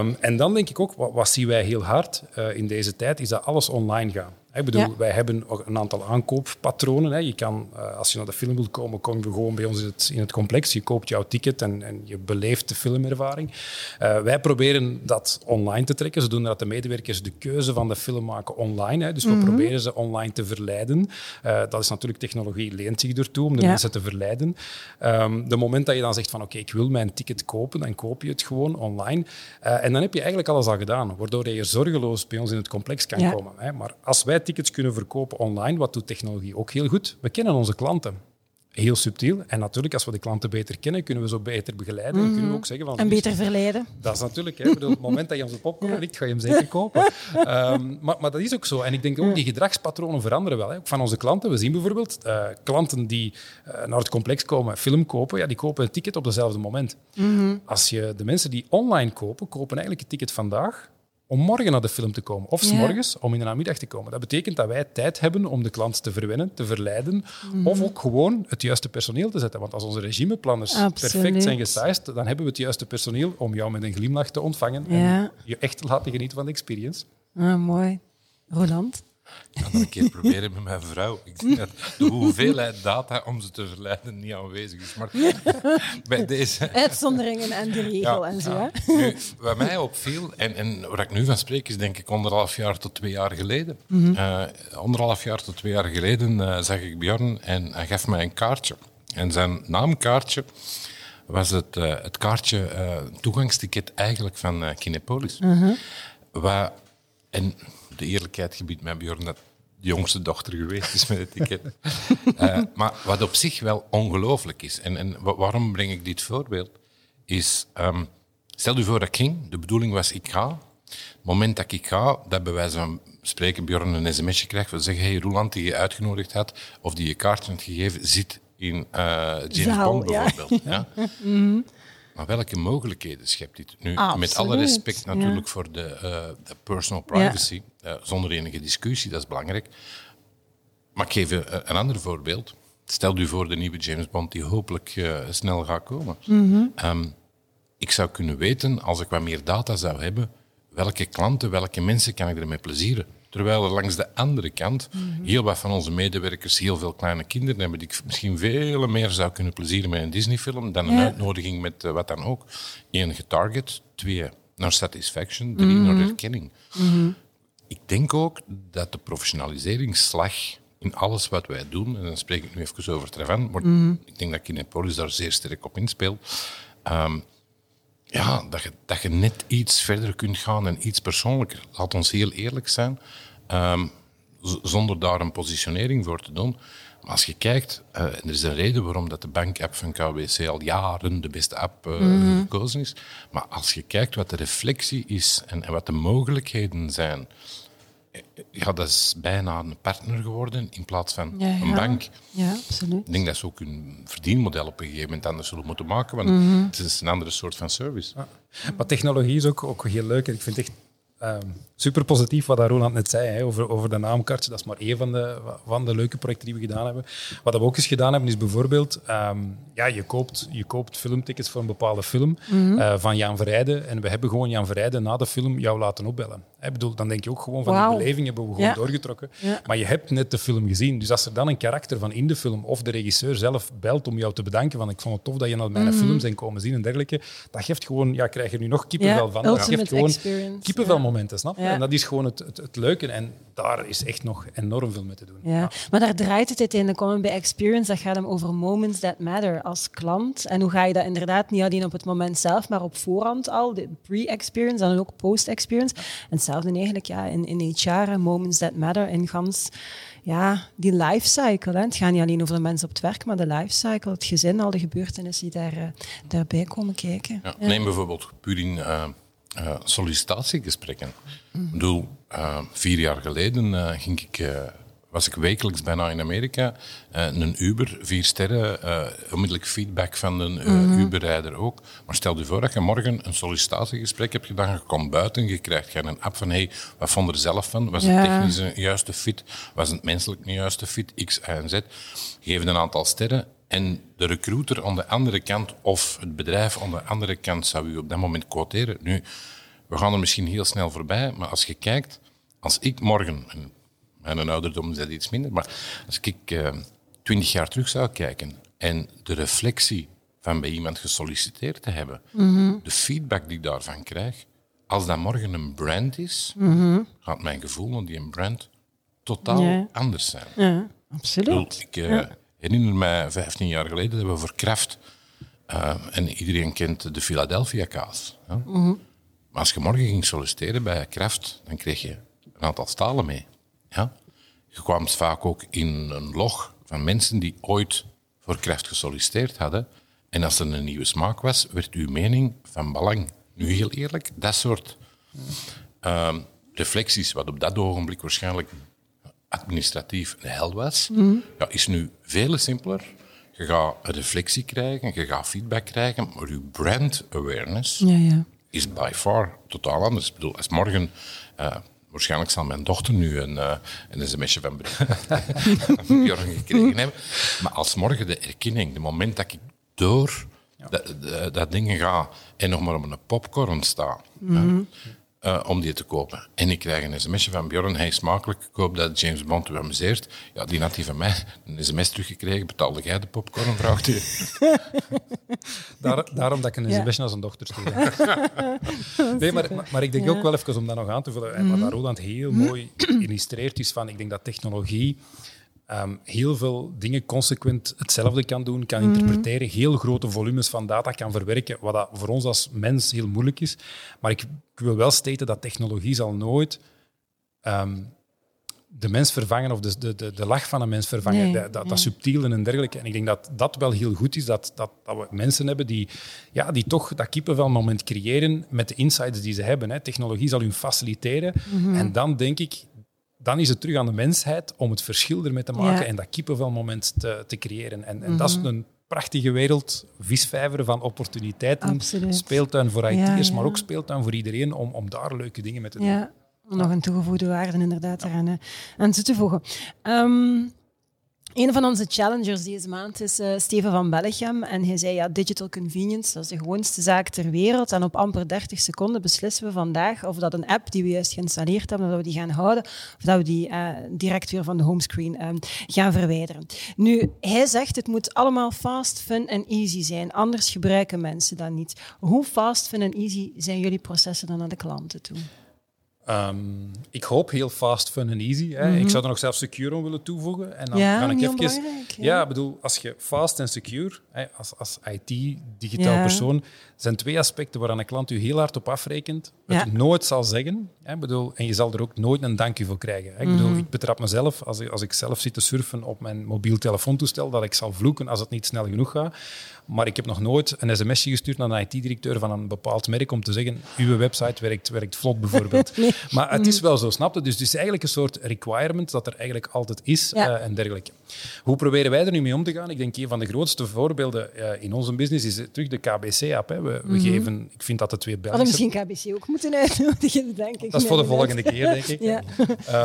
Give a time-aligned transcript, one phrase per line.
[0.00, 2.22] Um, en dan denk ik ook, wat, wat zien wij heel hard
[2.54, 4.43] in deze tijd, is dat alles online gaat.
[4.54, 4.96] Ik bedoel, ja.
[4.96, 7.12] wij hebben een aantal aankooppatronen.
[7.12, 7.18] Hè.
[7.18, 9.86] Je kan, als je naar de film wilt komen, kom je gewoon bij ons in
[9.86, 10.72] het, in het complex.
[10.72, 13.50] Je koopt jouw ticket en, en je beleeft de filmervaring.
[14.02, 17.96] Uh, wij proberen dat online te trekken, zodat dat de medewerkers de keuze van de
[17.96, 19.04] film maken online.
[19.04, 19.12] Hè.
[19.12, 19.44] Dus we mm -hmm.
[19.44, 21.08] proberen ze online te verleiden.
[21.46, 23.68] Uh, dat is natuurlijk technologie, leent zich ertoe om de ja.
[23.68, 24.56] mensen te verleiden.
[25.02, 27.80] Um, de moment dat je dan zegt van oké, okay, ik wil mijn ticket kopen,
[27.80, 29.24] dan koop je het gewoon online.
[29.64, 32.56] Uh, en dan heb je eigenlijk alles al gedaan, waardoor je zorgeloos bij ons in
[32.56, 33.30] het complex kan ja.
[33.30, 33.52] komen.
[33.56, 33.72] Hè.
[33.72, 37.16] Maar als wij tickets kunnen verkopen online, wat doet technologie ook heel goed?
[37.20, 38.18] We kennen onze klanten
[38.74, 39.42] heel subtiel.
[39.46, 42.14] En natuurlijk, als we de klanten beter kennen, kunnen we ze ook beter begeleiden.
[42.14, 42.28] Mm -hmm.
[42.28, 42.98] En kunnen we ook zeggen van...
[42.98, 43.86] En beter verleiden.
[44.00, 44.58] Dat is natuurlijk...
[44.58, 46.08] Hè, bedoel, op het moment dat je onze popcorn ja.
[46.10, 47.12] ga je hem zeker kopen.
[47.36, 48.82] um, maar, maar, dat is ook zo.
[48.82, 50.68] En ik denk ook, die gedragspatronen veranderen wel.
[50.68, 50.76] Hè.
[50.76, 51.50] Ook van onze klanten.
[51.50, 53.34] We zien bijvoorbeeld uh, klanten die
[53.68, 56.96] uh, naar het complex komen, film kopen, ja, die kopen een ticket op dezelfde moment.
[57.14, 57.60] Mm -hmm.
[57.64, 60.92] Als je de mensen die online kopen, kopen eigenlijk een ticket vandaag
[61.26, 62.50] om morgen naar de film te komen.
[62.50, 63.18] Of s morgens ja.
[63.20, 64.10] om in de namiddag te komen.
[64.10, 67.24] Dat betekent dat wij tijd hebben om de klant te verwennen, te verleiden.
[67.52, 67.66] Mm.
[67.66, 69.60] Of ook gewoon het juiste personeel te zetten.
[69.60, 71.12] Want als onze regimeplanners Absoluut.
[71.12, 74.40] perfect zijn gesized, dan hebben we het juiste personeel om jou met een glimlach te
[74.40, 74.84] ontvangen.
[74.88, 74.96] Ja.
[74.96, 77.04] En je echt te laten genieten van de experience.
[77.36, 77.98] Ah, mooi.
[78.48, 79.02] Roland?
[79.52, 81.20] Ik ga dat een keer proberen met mijn vrouw.
[81.24, 84.94] Ik denk dat de hoeveelheid data om ze te verleiden niet aanwezig is.
[84.94, 85.10] Maar
[86.08, 86.72] bij deze...
[86.72, 88.50] Uitzonderingen en de regel en zo.
[88.50, 88.70] Ja.
[88.86, 92.56] Nu, wat mij opviel, en, en waar ik nu van spreek, is denk ik anderhalf
[92.56, 93.78] jaar tot twee jaar geleden.
[94.16, 98.22] Eh, anderhalf jaar tot twee jaar geleden eh, zag ik Bjorn en hij gaf mij
[98.22, 98.76] een kaartje.
[99.14, 100.44] En zijn naamkaartje
[101.26, 102.68] was het, eh, het kaartje
[103.20, 105.38] toegangsticket eigenlijk van Kinepolis.
[105.38, 105.72] Mhm.
[106.32, 106.72] Wat,
[107.30, 107.54] en
[107.96, 109.36] de eerlijkheid gebiedt mij Bjorn dat
[109.80, 111.62] de jongste dochter geweest is met het ticket.
[112.36, 116.22] Eh, maar wat op zich wel ongelooflijk is, en, en wa- waarom breng ik dit
[116.22, 116.70] voorbeeld,
[117.24, 118.04] is, ehm,
[118.46, 120.58] stel je voor dat ik ging, de bedoeling was ik ga.
[120.88, 124.78] Het moment dat ik ga, dat bij wijze van spreken Bjorn een sms'je krijgt, we
[124.78, 128.86] zeggen, hey, Roland die je uitgenodigd had, of die je kaartje had gegeven, zit in
[128.90, 130.22] eh, James Zaal, Bond ja.
[130.24, 130.62] bijvoorbeeld.
[130.64, 130.88] Ja.
[132.14, 133.76] Maar welke mogelijkheden schept dit?
[133.78, 135.14] Nu, met alle respect ja.
[135.14, 136.00] natuurlijk voor de, eh,
[136.44, 139.68] de personal privacy, eh, zonder enige discussie, dat is belangrijk.
[140.92, 142.54] Maar ik geef een, een ander voorbeeld.
[142.84, 146.16] Stel u voor de nieuwe James Bond die hopelijk eh, snel gaat komen.
[146.74, 147.04] Ehm,
[147.78, 150.30] ik zou kunnen weten, als ik wat meer data zou hebben,
[150.70, 153.06] welke klanten, welke mensen kan ik ermee plezieren.
[153.34, 154.88] Terwijl er langs de andere kant
[155.22, 159.10] heel wat van onze medewerkers heel veel kleine kinderen hebben die ik misschien veel meer
[159.10, 161.02] zou kunnen plezieren met een Disney-film dan een Ja.
[161.04, 162.44] uitnodiging met eh, wat dan ook.
[162.90, 163.82] Eén, getarget.
[163.94, 165.54] Twee, naar satisfaction.
[165.56, 166.50] Drie, naar herkenning.
[167.68, 170.32] Ik denk ook dat de professionaliseringsslag
[170.78, 173.62] in alles wat wij doen, en dan spreek ik nu even over Trevan, maar
[174.04, 176.48] ik denk dat Kinepolis daar zeer sterk op inspeelt,
[176.82, 177.18] ehm,
[178.14, 181.60] ja, dat, je, dat je net iets verder kunt gaan en iets persoonlijker.
[181.72, 183.00] Laat ons heel eerlijk zijn,
[183.46, 183.86] ehm,
[184.62, 186.56] zonder daar een positionering voor te doen.
[187.00, 189.92] Maar als je kijkt, eh, en er is een reden waarom dat de bankapp van
[189.92, 192.94] KWC al jaren de beste app eh, gekozen is.
[193.30, 197.28] Maar als je kijkt wat de reflectie is en, en wat de mogelijkheden zijn,
[198.50, 202.08] ja, dat is bijna een partner geworden in plaats van Ja, een bank.
[202.30, 203.06] Ja, absoluut.
[203.06, 206.16] Ik denk dat ze ook hun verdienmodel op een gegeven moment anders zullen moeten maken,
[206.16, 206.62] want Mhm.
[206.64, 208.14] het is een andere soort van service.
[208.76, 210.28] Maar technologie is ook, ook heel leuk.
[210.28, 210.76] En ik vind het echt
[211.18, 211.40] ehm,
[211.76, 214.50] super positief wat dat Roland net zei hè, over, over de naamkaartje.
[214.50, 217.04] Dat is maar één van de, van de leuke projecten die we gedaan hebben.
[217.42, 219.00] Wat we ook eens gedaan hebben, is bijvoorbeeld...
[219.06, 219.38] ehm,
[219.74, 222.38] ja, je, koopt, je koopt filmtickets voor een bepaalde film
[222.78, 223.78] eh, van Jan Verrijde.
[223.78, 226.44] En we hebben gewoon Jan Verrijde na de film jou laten opbellen.
[226.64, 228.74] Hè, bedoel, dan denk je ook gewoon van die beleving hebben we gewoon Ja.
[228.74, 229.30] doorgetrokken.
[229.38, 229.60] Ja.
[229.66, 230.98] Maar je hebt net de film gezien.
[230.98, 234.08] Dus als er dan een karakter van in de film of de regisseur zelf belt
[234.08, 236.34] om jou te bedanken van ik vond het tof dat je naar mijn film bent
[236.34, 239.42] komen zien en dergelijke, dat geeft gewoon, ja, krijg je nu nog kippenvel Ja, van.
[239.42, 240.12] Dat geeft gewoon
[240.62, 241.62] kippenvelmomenten, snap je?
[241.64, 243.06] En dat is gewoon het, het, het leuke.
[243.06, 245.38] En daar is echt nog enorm veel mee te doen.
[245.42, 247.20] Ja, maar daar draait het uiteindelijk om.
[247.20, 250.46] Bij Experience dat gaat hem over moments that matter als klant.
[250.46, 253.48] En hoe ga je dat inderdaad niet alleen op het moment zelf, maar op voorhand
[253.48, 255.94] al, de pre-experience en ook post-experience.
[256.30, 259.68] En hetzelfde eigenlijk ja, in, in HR, moments that matter, in gans
[260.22, 261.72] ja, die lifecycle.
[261.72, 261.80] Hè.
[261.80, 264.60] Het gaat niet alleen over de mensen op het werk, maar de lifecycle, het gezin,
[264.60, 265.88] al de gebeurtenissen die daar, eh,
[266.28, 267.40] daarbij komen kijken.
[267.42, 269.04] Ja, Neem bijvoorbeeld puur in eh,
[269.54, 271.12] eh, sollicitatiegesprekken.
[271.52, 272.08] Ik bedoel,
[272.72, 274.52] vier jaar geleden ging ik,
[275.14, 276.74] was ik wekelijks bijna in Amerika.
[277.10, 281.80] eh, een Uber, vier sterren, eh, onmiddellijk feedback van een eh, Uber-rijder ook.
[282.06, 285.58] Maar stel je voor dat je morgen een sollicitatiegesprek hebt gedaan, je komt buiten, je
[285.58, 287.90] krijgt je een app van hey, wat vond je er zelf van?
[287.90, 289.44] Was het technisch een juiste fit?
[289.74, 291.12] Was het menselijk een juiste fit?
[291.24, 291.80] X, Y en Z.
[292.40, 296.90] Geef een aantal sterren en de recruiter aan de andere kant of het bedrijf aan
[296.90, 298.96] de andere kant zou u op dat moment quoteren.
[299.00, 299.22] Nu,
[299.86, 302.20] we gaan er misschien heel snel voorbij, maar als je kijkt,
[302.60, 303.72] als ik morgen, en
[304.24, 305.68] mijn ouderdom is dat iets minder, maar
[306.06, 306.72] als ik eh,
[307.22, 310.08] twintig jaar terug zou kijken en de reflectie
[310.40, 312.20] van bij iemand gesolliciteerd te hebben,
[312.82, 314.44] de feedback die ik daarvan krijg,
[314.86, 316.54] als dat morgen een brand is,
[317.20, 318.68] gaat mijn gevoel naar die brand
[319.22, 319.88] totaal Ja.
[319.92, 320.46] anders zijn.
[320.56, 320.86] Ja, Ik
[321.18, 321.48] absoluut.
[321.48, 324.98] bedoel, Ik eh, herinner me 15 jaar geleden dat we voor Kraft,
[325.66, 328.38] eh, en iedereen kent de Philadelphia kaas.
[328.46, 328.56] hè.
[328.56, 332.16] Maar als je morgen ging solliciteren bij Kraft, dan kreeg je
[332.54, 333.46] een aantal stalen mee.
[333.94, 334.12] Ja?
[334.68, 338.04] Je kwam vaak ook in een log van mensen die ooit
[338.40, 339.88] voor Kraft gesolliciteerd hadden.
[340.30, 343.30] En als er een nieuwe smaak was, werd uw mening van belang.
[343.54, 344.96] Nu heel eerlijk, dat soort
[346.00, 346.40] ehm,
[346.72, 348.70] reflecties, wat op dat ogenblik waarschijnlijk
[349.48, 351.10] administratief een hel was,
[351.58, 353.04] ja, is nu veel simpeler.
[353.52, 358.44] Je gaat een reflectie krijgen, je gaat feedback krijgen, maar je brand awareness Ja, ja.
[358.70, 360.28] is by far totaal anders.
[360.28, 361.10] Ik bedoel, als morgen...
[361.56, 361.76] eh,
[362.14, 363.76] waarschijnlijk zal mijn dochter nu een, eh
[364.10, 364.80] een sms'je van
[366.06, 367.20] van Bjorn gekregen hebben.
[367.62, 369.58] Maar als morgen de erkenning, het moment dat ik
[369.94, 370.46] door
[370.90, 371.14] dat,
[371.54, 374.20] dat, ga en nog maar op een popcorn sta...
[374.48, 374.64] ja,
[375.46, 376.46] uh, om die te kopen.
[376.54, 379.68] En ik krijg een sms'je van Bjorn, hij is smakelijk, ik hoop dat James Bond
[379.68, 380.28] u amuseert.
[380.54, 381.34] Ja, die had hij van mij
[381.66, 384.22] een sms teruggekregen, betaalde jij de popcorn, vraagt hij.
[385.98, 388.12] Daar, daarom dat ik een sms'je naar zijn dochter stuurde.
[389.38, 391.70] nee, maar, maar, ik denk ook wel even om dat nog aan te vullen, mm
[391.70, 391.80] -hmm.
[391.80, 395.18] wat Roland heel mooi illustreert, is van, ik denk dat technologie
[395.90, 401.10] um, heel veel dingen consequent hetzelfde kan doen, kan interpreteren, heel grote volumes van data
[401.10, 403.76] kan verwerken, wat dat voor ons als mens heel moeilijk is.
[404.20, 406.80] Maar ik, ik wil wel staten dat technologie zal nooit
[407.62, 408.12] um,
[408.98, 411.42] de mens vervangen of de, de, de, de lach van een mens vervangen.
[411.42, 412.98] Nee, dat, dat, dat subtiele en dergelijke.
[412.98, 415.86] En ik denk dat dat wel heel goed is, dat, dat, dat we mensen hebben
[415.86, 416.08] die,
[416.52, 419.90] ja, die toch dat kippenvelmoment creëren met de insights die ze hebben.
[419.90, 420.00] Hè.
[420.00, 421.52] Technologie zal hun faciliteren.
[421.70, 421.94] -hmm.
[421.94, 422.84] En dan denk ik,
[423.44, 426.04] dan is het terug aan de mensheid om het verschil ermee te maken ja.
[426.04, 428.04] en dat kippenvelmoment te, te creëren.
[428.04, 428.36] En, en mm -hmm.
[428.36, 432.34] dat is een prachtige wereld, visvijver van opportuniteiten, Absoluut.
[432.34, 435.90] speeltuin voor IT'ers, ja, maar ook speeltuin voor iedereen om, om daar leuke dingen mee
[435.90, 436.06] te doen.
[436.06, 436.30] Ja,
[436.70, 438.54] om nog een toegevoegde waarde inderdaad eraan uh,
[438.96, 439.62] aan toe te voegen.
[440.02, 440.72] Um,
[441.54, 444.62] een van onze challengers deze maand is uh, Steven van Bellegem.
[444.62, 447.92] En hij zei, ja, digital convenience, dat is de gewoonste zaak ter wereld.
[447.92, 451.32] En op amper 30 seconden beslissen we vandaag of dat een app die we juist
[451.32, 454.76] geïnstalleerd hebben, dat we die gaan houden, of dat we die uh, direct weer van
[454.76, 455.48] de homescreen uh,
[455.86, 456.66] gaan verwijderen.
[456.96, 460.32] Nu, hij zegt, het moet allemaal fast, fun en easy zijn.
[460.32, 462.00] Anders gebruiken mensen dat niet.
[462.20, 465.36] Hoe fast, fun en easy zijn jullie processen dan naar de klanten toe?
[466.30, 468.72] Um, ik hoop heel fast, fun en easy.
[468.72, 468.86] Hè.
[468.86, 469.00] Mm -hmm.
[469.00, 470.78] Ik zou er nog zelfs secure aan willen toevoegen.
[470.78, 471.82] En dan ja, ga ik even.
[472.16, 476.20] Ja, ja, bedoel, als je fast en secure, hè, als, als IT-digitaal ja.
[476.20, 476.64] persoon,
[476.96, 479.52] zijn twee aspecten waar een klant u heel hard op afrekent.
[479.66, 480.90] Het nooit zal zeggen.
[481.02, 483.32] Hè, bedoel, en je zal er ook nooit een dank u voor krijgen.
[483.34, 483.40] Hè.
[483.42, 483.78] Ik, bedoel, mm -hmm.
[483.78, 487.50] ik betrap mezelf, als ik, als ik zelf zit te surfen op mijn mobiel telefoontoestel,
[487.50, 489.34] dat ik zal vloeken als het niet snel genoeg gaat.
[489.86, 493.32] Maar ik heb nog nooit een sms'je gestuurd naar een IT-directeur van een bepaald merk
[493.32, 495.96] om te zeggen, uw website werkt, werkt vlot bijvoorbeeld.
[495.96, 496.13] nee.
[496.30, 497.42] Maar het is wel zo, snapte.
[497.42, 500.48] Dus het is eigenlijk een soort requirement dat er eigenlijk altijd is ja.
[500.48, 501.10] uh, en dergelijke.
[501.62, 502.90] Hoe proberen wij er nu mee om te gaan?
[502.90, 506.68] Ik denk een van de grootste voorbeelden uh, in onze business is terug de KBC-app.
[506.68, 507.20] We, we mm -hmm.
[507.20, 508.88] geven, ik vind dat de twee Belgische...
[508.88, 510.90] Hadden misschien KBC ook moeten uitnodigen, denk ik.
[510.90, 512.20] Dat is voor de volgende keer, denk ik.
[512.32, 512.42] ja.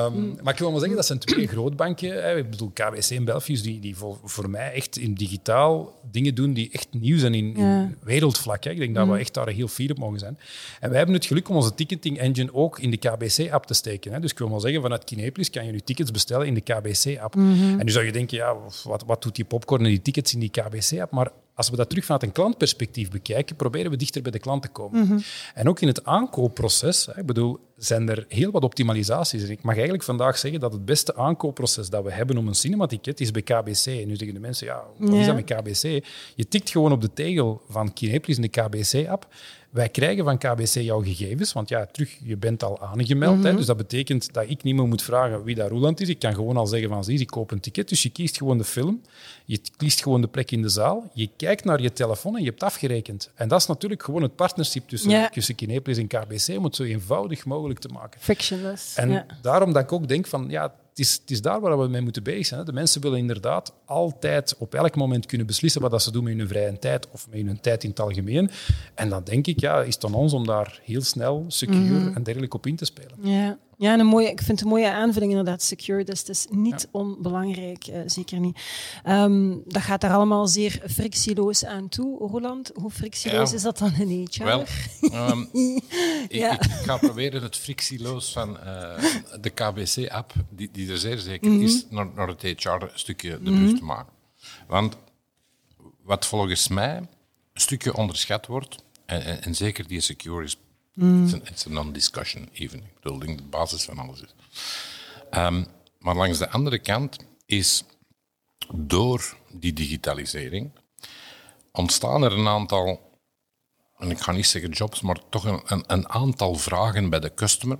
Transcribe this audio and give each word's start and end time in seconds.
um, 0.06 0.38
maar 0.44 0.54
ik 0.54 0.60
wil 0.60 0.70
maar 0.72 0.80
zeggen, 0.80 0.98
dat 0.98 1.06
zijn 1.06 1.20
twee 1.20 1.48
grootbanken. 1.48 2.10
Hè. 2.10 2.38
Ik 2.38 2.50
bedoel, 2.50 2.72
KBC 2.74 3.10
en 3.10 3.26
Belfius, 3.26 3.62
die, 3.62 3.80
die 3.80 3.96
voor, 3.96 4.18
voor 4.24 4.50
mij 4.50 4.72
echt 4.74 4.98
in 4.98 5.14
digitaal 5.14 6.00
dingen 6.12 6.36
doen 6.36 6.54
die 6.54 6.70
echt 6.72 6.88
nieuw 6.92 7.18
zijn 7.18 7.34
in, 7.34 7.54
ja. 7.58 7.82
in 7.82 7.96
wereldvlak. 8.04 8.64
Hè. 8.64 8.72
Ik 8.72 8.78
denk 8.78 8.96
dat 8.96 9.08
we 9.08 9.18
echt 9.18 9.34
daar 9.34 9.50
heel 9.50 9.68
fier 9.68 9.92
op 9.92 9.98
mogen 9.98 10.20
zijn. 10.20 10.38
En 10.80 10.90
wij 10.90 10.98
hebben 10.98 11.16
het 11.16 11.26
geluk 11.26 11.50
om 11.50 11.56
onze 11.56 11.74
ticketing 11.76 12.18
engine 12.18 12.54
ook 12.54 12.80
in 12.80 12.92
de 12.92 12.98
KBC-app 12.98 13.66
te 13.66 13.74
steken. 13.74 14.14
Hè. 14.14 14.20
Dus 14.20 14.32
ik 14.32 14.38
wil 14.38 14.48
maar 14.48 14.60
zeggen, 14.60 14.82
vanuit 14.82 15.04
Kinepolis 15.04 15.50
kan 15.50 15.66
je 15.66 15.72
je 15.72 15.84
tickets 15.84 16.12
bestellen 16.12 16.48
in 16.48 16.54
de 16.54 16.62
KBC-app. 16.62 17.36
Mm 17.36 17.60
-hmm. 17.60 17.80
En 17.80 17.86
nu 17.86 17.92
zou 17.92 18.06
je 18.06 18.12
denken, 18.20 18.38
ja, 18.38 18.56
wat, 18.84 19.04
wat 19.06 19.22
doet 19.22 19.36
die 19.36 19.46
popcorn 19.46 19.84
en 19.84 19.90
die 19.90 20.02
tickets 20.02 20.34
in 20.34 20.40
die 20.40 20.50
KBC-app? 20.50 21.12
Maar 21.12 21.32
als 21.54 21.70
we 21.70 21.76
dat 21.76 21.90
terug 21.90 22.06
vanuit 22.06 22.24
een 22.24 22.32
klantperspectief 22.32 23.10
bekijken, 23.10 23.56
proberen 23.56 23.92
we 23.92 23.98
dichter 23.98 24.22
bij 24.22 24.32
de 24.32 24.40
klant 24.40 24.62
te 24.62 24.68
komen. 24.68 25.00
Mm 25.00 25.08
-hmm. 25.08 25.24
En 25.54 25.70
ook 25.70 25.80
in 25.80 25.88
het 25.88 26.06
aankoopproces, 26.06 27.08
ik 27.08 27.26
bedoel, 27.26 27.60
zijn 27.80 28.10
er 28.10 28.26
heel 28.28 28.52
wat 28.52 28.64
optimalisaties. 28.64 29.44
En 29.44 29.50
ik 29.50 29.62
mag 29.62 29.74
eigenlijk 29.74 30.04
vandaag 30.04 30.38
zeggen 30.38 30.60
dat 30.60 30.74
het 30.74 30.86
beste 30.86 31.16
aankoopproces 31.16 31.90
dat 31.90 32.04
we 32.04 32.12
hebben 32.12 32.38
om 32.38 32.48
een 32.48 32.56
cinematicket 32.56 33.20
is 33.20 33.32
bij 33.32 33.42
KBC. 33.42 33.86
En 33.86 34.08
nu 34.08 34.16
zeggen 34.16 34.34
de 34.34 34.40
mensen, 34.40 34.68
ja, 34.68 34.84
wat 34.98 35.14
is 35.14 35.26
dat 35.26 35.36
met 35.36 35.46
KBC? 35.46 36.06
Je 36.36 36.48
tikt 36.50 36.70
gewoon 36.70 36.92
op 36.92 37.02
de 37.02 37.14
tegel 37.14 37.62
van 37.70 37.94
Kinepolis 37.94 38.36
in 38.36 38.42
de 38.42 38.48
KBC-app. 38.48 39.28
Wij 39.70 39.90
krijgen 39.90 40.24
van 40.24 40.38
KBC 40.38 40.74
jouw 40.74 41.02
gegevens, 41.02 41.54
want 41.54 41.70
ja, 41.70 41.86
terug, 41.86 42.18
je 42.24 42.38
bent 42.38 42.64
al 42.64 42.82
aangemeld. 42.82 43.36
Mm 43.36 43.42
-hmm. 43.42 43.50
hè, 43.50 43.56
dus 43.56 43.66
dat 43.66 43.78
betekent 43.78 44.34
dat 44.34 44.44
ik 44.48 44.64
niet 44.64 44.76
meer 44.76 44.88
moet 44.88 45.02
vragen 45.02 45.44
wie 45.44 45.56
daar 45.56 45.70
Roland 45.70 46.02
is. 46.02 46.10
Ik 46.10 46.20
kan 46.20 46.34
gewoon 46.34 46.58
al 46.58 46.68
zeggen 46.68 46.90
van, 46.90 47.04
zie, 47.04 47.20
ik 47.20 47.28
koop 47.28 47.52
een 47.52 47.60
ticket. 47.60 47.90
Dus 47.90 48.04
je 48.04 48.10
kiest 48.10 48.38
gewoon 48.38 48.58
de 48.58 48.64
film, 48.64 49.02
je 49.46 49.62
kiest 49.78 50.04
gewoon 50.04 50.22
de 50.22 50.28
plek 50.28 50.52
in 50.52 50.62
de 50.62 50.70
zaal, 50.70 51.10
je 51.14 51.30
kijkt 51.38 51.66
naar 51.66 51.82
je 51.82 51.94
telefoon 51.94 52.36
en 52.36 52.44
je 52.44 52.50
hebt 52.50 52.64
afgerekend. 52.64 53.32
En 53.36 53.48
dat 53.48 53.60
is 53.60 53.66
natuurlijk 53.68 54.04
gewoon 54.04 54.22
het 54.22 54.36
partnership 54.36 54.88
tussen, 54.88 55.10
ja. 55.10 55.30
tussen 55.30 55.56
Kinepolis 55.56 55.98
en 55.98 56.08
KBC 56.08 56.58
om 56.58 56.64
het 56.64 56.76
zo 56.76 56.84
eenvoudig 56.84 57.46
mogelijk 57.46 57.69
te 57.78 57.88
maken. 57.88 58.22
Frictionless. 58.22 58.96
En 58.96 59.10
ja. 59.10 59.26
daarom 59.42 59.74
dat 59.74 59.84
ik 59.84 59.92
ook 59.92 60.08
denk 60.08 60.28
van, 60.28 60.46
ja, 60.50 60.64
het 60.64 61.00
is, 61.00 61.14
het 61.22 61.32
is 61.32 61.42
daar 61.42 61.60
waar 61.60 61.80
we 61.80 61.88
mee 61.88 62.02
moeten 62.02 62.24
bezig 62.24 62.46
zijn. 62.46 62.66
De 62.66 62.74
mensen 62.74 63.02
willen 63.02 63.18
inderdaad 63.18 63.74
altijd 63.86 64.56
op 64.58 64.74
elk 64.74 64.96
moment 64.96 65.26
kunnen 65.26 65.48
beslissen 65.48 65.82
wat 65.82 66.04
ze 66.04 66.12
doen 66.12 66.24
met 66.24 66.38
hun 66.38 66.48
vrije 66.48 66.80
tijd 66.80 67.08
of 67.12 67.28
met 67.30 67.46
hun 67.46 67.60
tijd 67.62 67.84
in 67.84 67.90
het 67.90 68.00
algemeen. 68.00 68.50
En 68.96 69.10
dan 69.10 69.24
denk 69.24 69.48
ik, 69.48 69.60
ja, 69.60 69.82
is 69.82 69.94
het 69.94 70.06
aan 70.06 70.14
ons 70.14 70.34
om 70.34 70.46
daar 70.46 70.80
heel 70.84 71.02
snel, 71.02 71.46
secure 71.48 71.80
mm 71.80 72.06
-hmm. 72.06 72.16
en 72.16 72.24
dergelijke 72.24 72.58
op 72.58 72.66
in 72.66 72.76
te 72.76 72.86
spelen. 72.86 73.18
Ja. 73.22 73.58
Ja, 73.80 74.00
een 74.00 74.06
mooie, 74.06 74.30
ik 74.30 74.38
vind 74.38 74.50
het 74.50 74.62
een 74.62 74.68
mooie 74.68 74.92
aanvulling 74.92 75.32
inderdaad, 75.32 75.62
secure. 75.62 76.04
Dus 76.04 76.20
het 76.20 76.30
is 76.30 76.46
niet 76.50 76.82
ja. 76.82 76.88
onbelangrijk, 76.92 77.88
uh, 77.88 78.00
zeker 78.06 78.40
niet. 78.40 78.60
Um, 79.08 79.64
dat 79.66 79.82
gaat 79.82 80.02
daar 80.02 80.14
allemaal 80.14 80.48
zeer 80.48 80.82
frictieloos 80.90 81.66
aan 81.66 81.90
toe. 81.90 82.18
Roland, 82.18 82.72
hoe 82.76 82.92
frictieloos 82.92 83.50
ja. 83.50 83.56
is 83.56 83.62
dat 83.62 83.78
dan 83.78 83.94
in 83.94 84.28
HR? 84.32 84.44
Wel, 84.44 84.60
um, 85.30 85.50
ja. 86.30 86.54
ik, 86.54 86.66
ik, 86.66 86.72
ga 86.72 86.98
proberen 86.98 87.42
het 87.42 87.58
frictieloos 87.58 88.32
van 88.32 88.50
uh, 88.50 89.04
de 89.42 89.50
KBC-app, 89.50 90.34
die, 90.50 90.70
die 90.72 90.92
er 90.92 90.98
zeer 90.98 91.18
zeker 91.18 91.50
mm 91.50 91.56
-hmm. 91.56 91.66
is, 91.66 91.86
naar, 91.90 92.08
naar 92.16 92.28
het 92.28 92.42
HR-stukje 92.42 93.30
de 93.30 93.38
brug 93.38 93.54
mm 93.56 93.66
-hmm. 93.66 93.78
te 93.78 93.84
maken. 93.84 94.14
Want 94.68 94.98
wat 96.04 96.26
volgens 96.26 96.68
mij 96.68 96.98
een 96.98 97.08
stukje 97.54 97.96
onderschat 97.96 98.46
wordt, 98.46 98.84
en, 99.06 99.24
en, 99.24 99.42
en 99.44 99.56
zeker 99.56 99.88
die 99.88 100.00
secure 100.00 100.44
is 100.44 100.58
Mm. 101.00 101.42
It's 101.44 101.66
a 101.66 101.70
non-discussion 101.70 102.50
even. 102.54 102.80
Ik 102.80 103.00
bedoel, 103.02 103.20
de 103.20 103.44
basis 103.50 103.84
van 103.84 103.98
alles 103.98 104.22
is. 104.22 104.34
Um, 105.32 105.66
maar 106.00 106.16
langs 106.16 106.38
de 106.38 106.50
andere 106.50 106.80
kant 106.80 107.18
is 107.46 107.84
door 108.74 109.36
die 109.52 109.74
digitalisering 109.74 110.72
ontstaan 111.72 112.24
er 112.24 112.32
een 112.32 112.48
aantal, 112.48 113.12
en 113.98 114.12
ik 114.12 114.20
ga 114.20 114.32
niet 114.32 114.48
zeggen 114.48 114.72
jobs, 114.72 115.02
maar 115.02 115.20
toch 115.30 115.44
een, 115.44 115.62
een, 115.66 115.84
een 115.88 116.10
aantal 116.10 116.56
vragen 116.56 117.10
bij 117.10 117.20
de 117.20 117.34
customer, 117.34 117.80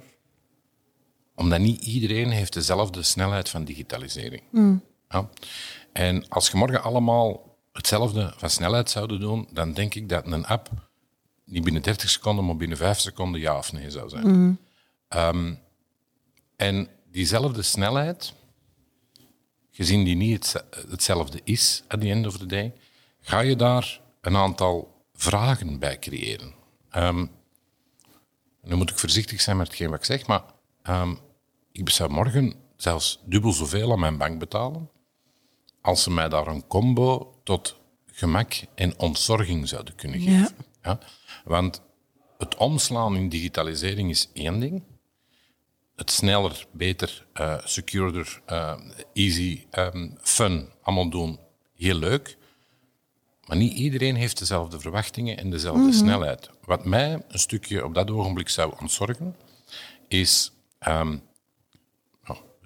omdat 1.36 1.60
niet 1.60 1.86
iedereen 1.86 2.30
heeft 2.30 2.54
dezelfde 2.54 3.04
snelheid 3.04 3.50
van 3.50 3.64
digitalisering. 3.64 4.42
Mm. 4.52 4.84
Ja? 5.10 5.30
En 5.94 6.28
als 6.30 6.50
je 6.50 6.58
morgen 6.58 6.84
allemaal 6.84 7.58
hetzelfde 7.72 8.34
van 8.38 8.50
snelheid 8.50 8.90
zouden 8.90 9.20
doen, 9.20 9.48
dan 9.52 9.74
denk 9.74 9.94
ik 9.96 10.10
dat 10.10 10.26
een 10.26 10.46
app 10.46 10.89
niet 11.50 11.64
binnen 11.64 11.82
30 11.82 12.10
seconden, 12.10 12.46
maar 12.46 12.56
binnen 12.56 12.78
5 12.78 13.00
seconden 13.00 13.42
ja 13.42 13.58
of 13.58 13.74
nee 13.74 13.92
zou 13.92 14.10
zijn. 14.10 14.28
Mm. 14.28 14.60
Um, 15.10 15.60
en 16.56 16.88
diezelfde 17.12 17.62
snelheid, 17.62 18.34
gezien 19.72 20.04
die 20.04 20.16
niet 20.16 20.54
het, 20.54 20.90
hetzelfde 20.90 21.42
is 21.44 21.84
at 21.88 22.02
the 22.02 22.10
end 22.10 22.26
of 22.28 22.38
the 22.38 22.46
day, 22.46 22.74
ga 23.22 23.40
je 23.40 23.56
daar 23.56 24.02
een 24.22 24.36
aantal 24.36 25.04
vragen 25.14 25.80
bij 25.80 26.00
creëren. 26.00 26.54
Um, 26.96 27.32
nu 28.62 28.76
moet 28.76 28.90
ik 28.90 29.00
voorzichtig 29.00 29.42
zijn 29.42 29.58
met 29.58 29.68
hetgeen 29.68 29.90
wat 29.90 30.00
ik 30.00 30.06
zeg, 30.06 30.28
maar 30.28 30.44
um, 30.90 31.20
ik 31.72 31.90
zou 31.90 32.10
morgen 32.12 32.54
zelfs 32.76 33.20
dubbel 33.26 33.52
zoveel 33.54 33.92
aan 33.92 34.00
mijn 34.00 34.18
bank 34.18 34.40
betalen 34.40 34.90
als 35.82 36.04
ze 36.04 36.12
mij 36.12 36.30
daar 36.30 36.48
een 36.48 36.68
combo 36.68 37.34
tot 37.44 37.80
gemak 38.06 38.54
en 38.76 39.00
ontzorging 39.00 39.68
zouden 39.68 39.96
kunnen 39.96 40.20
geven. 40.20 40.40
Ja. 40.40 40.69
Ja? 40.84 41.00
Want 41.44 41.82
het 42.38 42.56
omslaan 42.56 43.16
in 43.16 43.30
digitalisering 43.30 44.10
is 44.10 44.30
één 44.34 44.60
ding. 44.60 44.84
Het 45.96 46.12
sneller, 46.12 46.66
beter, 46.72 47.26
uh, 47.40 47.58
uh, 48.52 48.74
easy, 49.14 49.66
um, 49.72 50.18
fun, 50.22 50.70
allemaal 50.82 51.10
doen, 51.10 51.40
heel 51.76 51.96
leuk. 51.96 52.38
Maar 53.46 53.58
niet 53.58 53.74
iedereen 53.74 54.16
heeft 54.16 54.40
dezelfde 54.40 54.80
verwachtingen 54.80 55.38
en 55.38 55.50
dezelfde 55.50 55.82
mm 55.82 55.90
-hmm. 55.90 55.98
snelheid. 55.98 56.50
Wat 56.66 56.86
mij 56.86 57.24
een 57.28 57.40
stukje 57.40 57.86
op 57.86 57.94
dat 57.94 58.12
ogenblik 58.12 58.50
zou 58.50 58.74
ontzorgen, 58.80 59.36
is 60.08 60.52
um, 60.88 61.22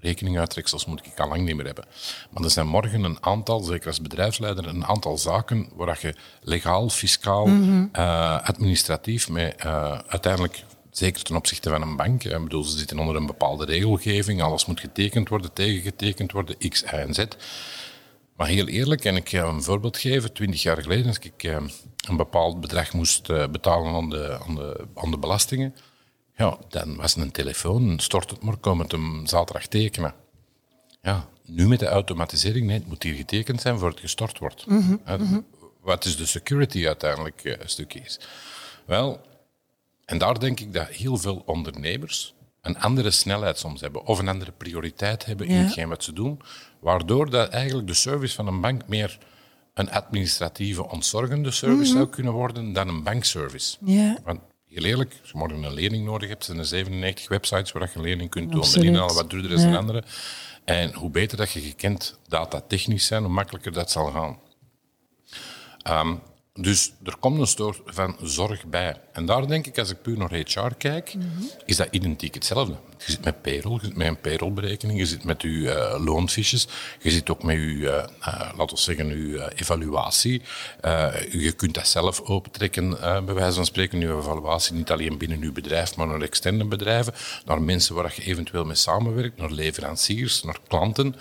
rekeninguittreksels 0.04 0.86
moet 0.86 1.06
ik 1.06 1.20
al 1.20 1.28
lang 1.28 1.46
niet 1.46 1.56
meer 1.56 1.66
hebben. 1.66 1.86
Maar 2.32 2.44
er 2.44 2.50
zijn 2.50 2.68
morgen 2.68 3.04
een 3.04 3.18
aantal, 3.22 3.60
zeker 3.60 3.88
als 3.88 4.02
bedrijfsleider, 4.02 4.68
een 4.68 4.86
aantal 4.86 5.18
zaken 5.18 5.70
waar 5.76 5.98
je 6.02 6.16
legaal, 6.42 6.90
fiscaal, 6.90 7.46
mm 7.46 7.64
-hmm. 7.64 7.90
uh, 7.96 8.42
administratief 8.42 9.30
mee 9.30 9.54
uh, 9.66 10.00
uiteindelijk 10.08 10.64
zeker 10.92 11.24
ten 11.24 11.36
opzichte 11.36 11.70
van 11.70 11.82
een 11.82 11.96
bank. 11.96 12.24
Ik 12.24 12.44
bedoel, 12.44 12.64
ze 12.64 12.78
zitten 12.78 13.00
onder 13.00 13.16
een 13.16 13.26
bepaalde 13.26 13.66
regelgeving, 13.66 14.42
alles 14.42 14.66
moet 14.66 14.80
getekend 14.80 15.30
worden, 15.30 15.54
tegengetekend 15.54 16.32
worden, 16.32 16.58
X, 16.70 16.82
Y 16.82 16.86
en 16.86 17.14
Z. 17.14 17.26
Maar 18.36 18.48
heel 18.48 18.68
eerlijk, 18.68 19.02
kan 19.02 19.16
ik 19.16 19.32
een 19.32 19.64
voorbeeld 19.64 19.98
geven. 19.98 20.34
Twintig 20.34 20.62
jaar 20.62 20.82
geleden, 20.82 21.08
als 21.08 21.20
ik 21.20 21.44
een 22.08 22.18
bepaald 22.18 22.62
bedrag 22.62 22.94
moest 22.94 23.28
betalen 23.28 23.94
aan 23.94 24.10
de, 24.10 24.40
aan 24.48 24.56
de, 24.56 24.86
aan 24.96 25.12
de 25.12 25.18
belastingen, 25.18 25.76
ja, 26.44 26.58
dan 26.70 26.96
was 26.96 27.16
een 27.16 27.32
telefoon, 27.32 28.00
stort 28.00 28.30
het 28.30 28.44
maar, 28.44 28.58
kom 28.58 28.80
het 28.80 28.92
hem 28.92 29.26
zaterdag 29.26 29.68
tekenen. 29.68 30.14
Ja, 31.02 31.28
nu 31.46 31.68
met 31.68 31.80
de 31.80 31.88
automatisering, 31.88 32.66
nee, 32.66 32.78
het 32.78 32.88
moet 32.88 33.04
hier 33.04 33.16
getekend 33.16 33.62
zijn 33.62 33.80
voor 33.80 33.90
het 33.90 34.00
gestort 34.00 34.40
wordt. 34.40 34.66
Mm 34.66 34.82
-hmm, 34.82 35.02
ja, 35.06 35.44
wat 35.82 36.06
is 36.06 36.18
de 36.18 36.26
security 36.26 36.88
uiteindelijk 36.88 37.44
een 37.44 37.70
stukje 37.70 38.00
is? 38.00 38.20
Wel, 38.86 39.22
en 40.06 40.18
daar 40.18 40.40
denk 40.40 40.60
ik 40.60 40.74
dat 40.74 40.88
heel 40.88 41.18
veel 41.18 41.44
ondernemers 41.46 42.34
een 42.62 42.80
andere 42.80 43.12
snelheid 43.12 43.58
soms 43.58 43.82
hebben, 43.82 44.06
of 44.06 44.20
een 44.20 44.28
andere 44.28 44.52
prioriteit 44.52 45.26
hebben 45.26 45.48
in 45.48 45.56
hetgeen 45.56 45.90
wat 45.90 46.04
ze 46.04 46.14
doen, 46.14 46.42
waardoor 46.80 47.30
dat 47.30 47.50
eigenlijk 47.50 47.88
de 47.88 47.94
service 47.94 48.36
van 48.36 48.48
een 48.48 48.62
bank 48.62 48.88
meer 48.88 49.18
een 49.74 49.92
administratieve, 49.92 50.90
ontzorgende 50.90 51.52
service 51.52 51.80
mm 51.80 51.86
-hmm. 51.86 51.98
zou 51.98 52.10
kunnen 52.10 52.34
worden 52.34 52.74
dan 52.74 52.88
een 52.88 53.04
bankservice. 53.04 53.78
Ja. 53.86 54.18
Want 54.24 54.40
heel 54.74 54.84
eerlijk, 54.84 55.18
als 55.22 55.32
je 55.32 55.38
morgen 55.38 55.64
een 55.64 55.74
lening 55.74 56.06
nodig 56.06 56.30
hebt, 56.30 56.46
zijn 56.46 56.58
er 56.58 56.66
97 56.66 57.28
websites 57.28 57.72
waar 57.72 57.90
je 57.94 57.96
een 57.96 58.02
lening 58.02 58.30
kunt 58.30 58.52
doen. 58.52 58.62
De 58.62 58.82
ene 58.82 59.00
wat 59.00 59.30
duurder 59.30 59.52
is 59.52 59.62
dan 59.62 59.72
ja. 59.72 59.78
andere. 59.78 60.04
En 60.66 60.94
hoe 60.94 61.10
beter 61.10 61.38
dat 61.38 61.52
je 61.52 61.60
gekend 61.60 62.20
datatechnisch 62.28 63.06
zijn, 63.06 63.24
hoe 63.24 63.32
makkelijker 63.32 63.72
dat 63.72 63.92
zal 63.92 64.12
gaan. 64.12 64.40
Um, 66.08 66.22
dus 66.60 66.94
er 67.04 67.18
komt 67.18 67.40
een 67.40 67.48
soort 67.48 67.82
van 67.86 68.16
zorg 68.22 68.66
bij. 68.66 69.02
En 69.12 69.26
daar 69.26 69.48
denk 69.48 69.68
ik, 69.68 69.80
als 69.80 69.90
ik 69.90 70.02
puur 70.02 70.18
naar 70.18 70.34
HR 70.34 70.74
kijk, 70.78 71.14
mm 71.14 71.22
-hmm. 71.22 71.50
is 71.66 71.76
dat 71.76 71.88
identiek 71.92 72.34
hetzelfde. 72.34 72.76
Je 72.98 73.12
zit 73.12 73.24
met 73.24 73.42
payroll, 73.42 73.80
je 73.82 73.86
zit 73.86 73.96
met 73.96 74.08
een 74.08 74.22
payrollberekening, 74.22 75.00
je 75.00 75.06
zit 75.06 75.24
met 75.24 75.42
je 75.42 75.50
uh, 75.50 76.06
loonfiches, 76.06 76.68
je 77.02 77.12
zit 77.12 77.30
ook 77.30 77.44
met 77.44 77.56
je, 77.56 77.62
uh, 77.62 77.88
uh, 77.88 78.52
laten 78.58 78.76
we 78.76 78.82
zeggen, 78.82 79.08
je 79.08 79.52
evaluatie. 79.56 80.42
je 81.32 81.54
kunt 81.56 81.74
dat 81.74 81.88
zelf 81.88 82.22
opentrekken, 82.22 82.90
bij 83.26 83.34
wijze 83.34 83.56
van 83.56 83.66
spreken, 83.66 84.00
je 84.00 84.18
evaluatie, 84.18 84.76
niet 84.76 84.92
alleen 84.92 85.18
binnen 85.18 85.40
je 85.40 85.52
bedrijf, 85.52 85.96
maar 85.96 86.08
naar 86.08 86.22
externe 86.22 86.66
bedrijven, 86.66 87.14
naar 87.46 87.62
mensen 87.62 87.96
waar 87.96 88.14
je 88.16 88.24
eventueel 88.24 88.66
mee 88.66 88.76
samenwerkt, 88.76 89.38
naar 89.38 89.52
leveranciers, 89.52 90.44
naar 90.44 90.60
klanten. 90.68 91.16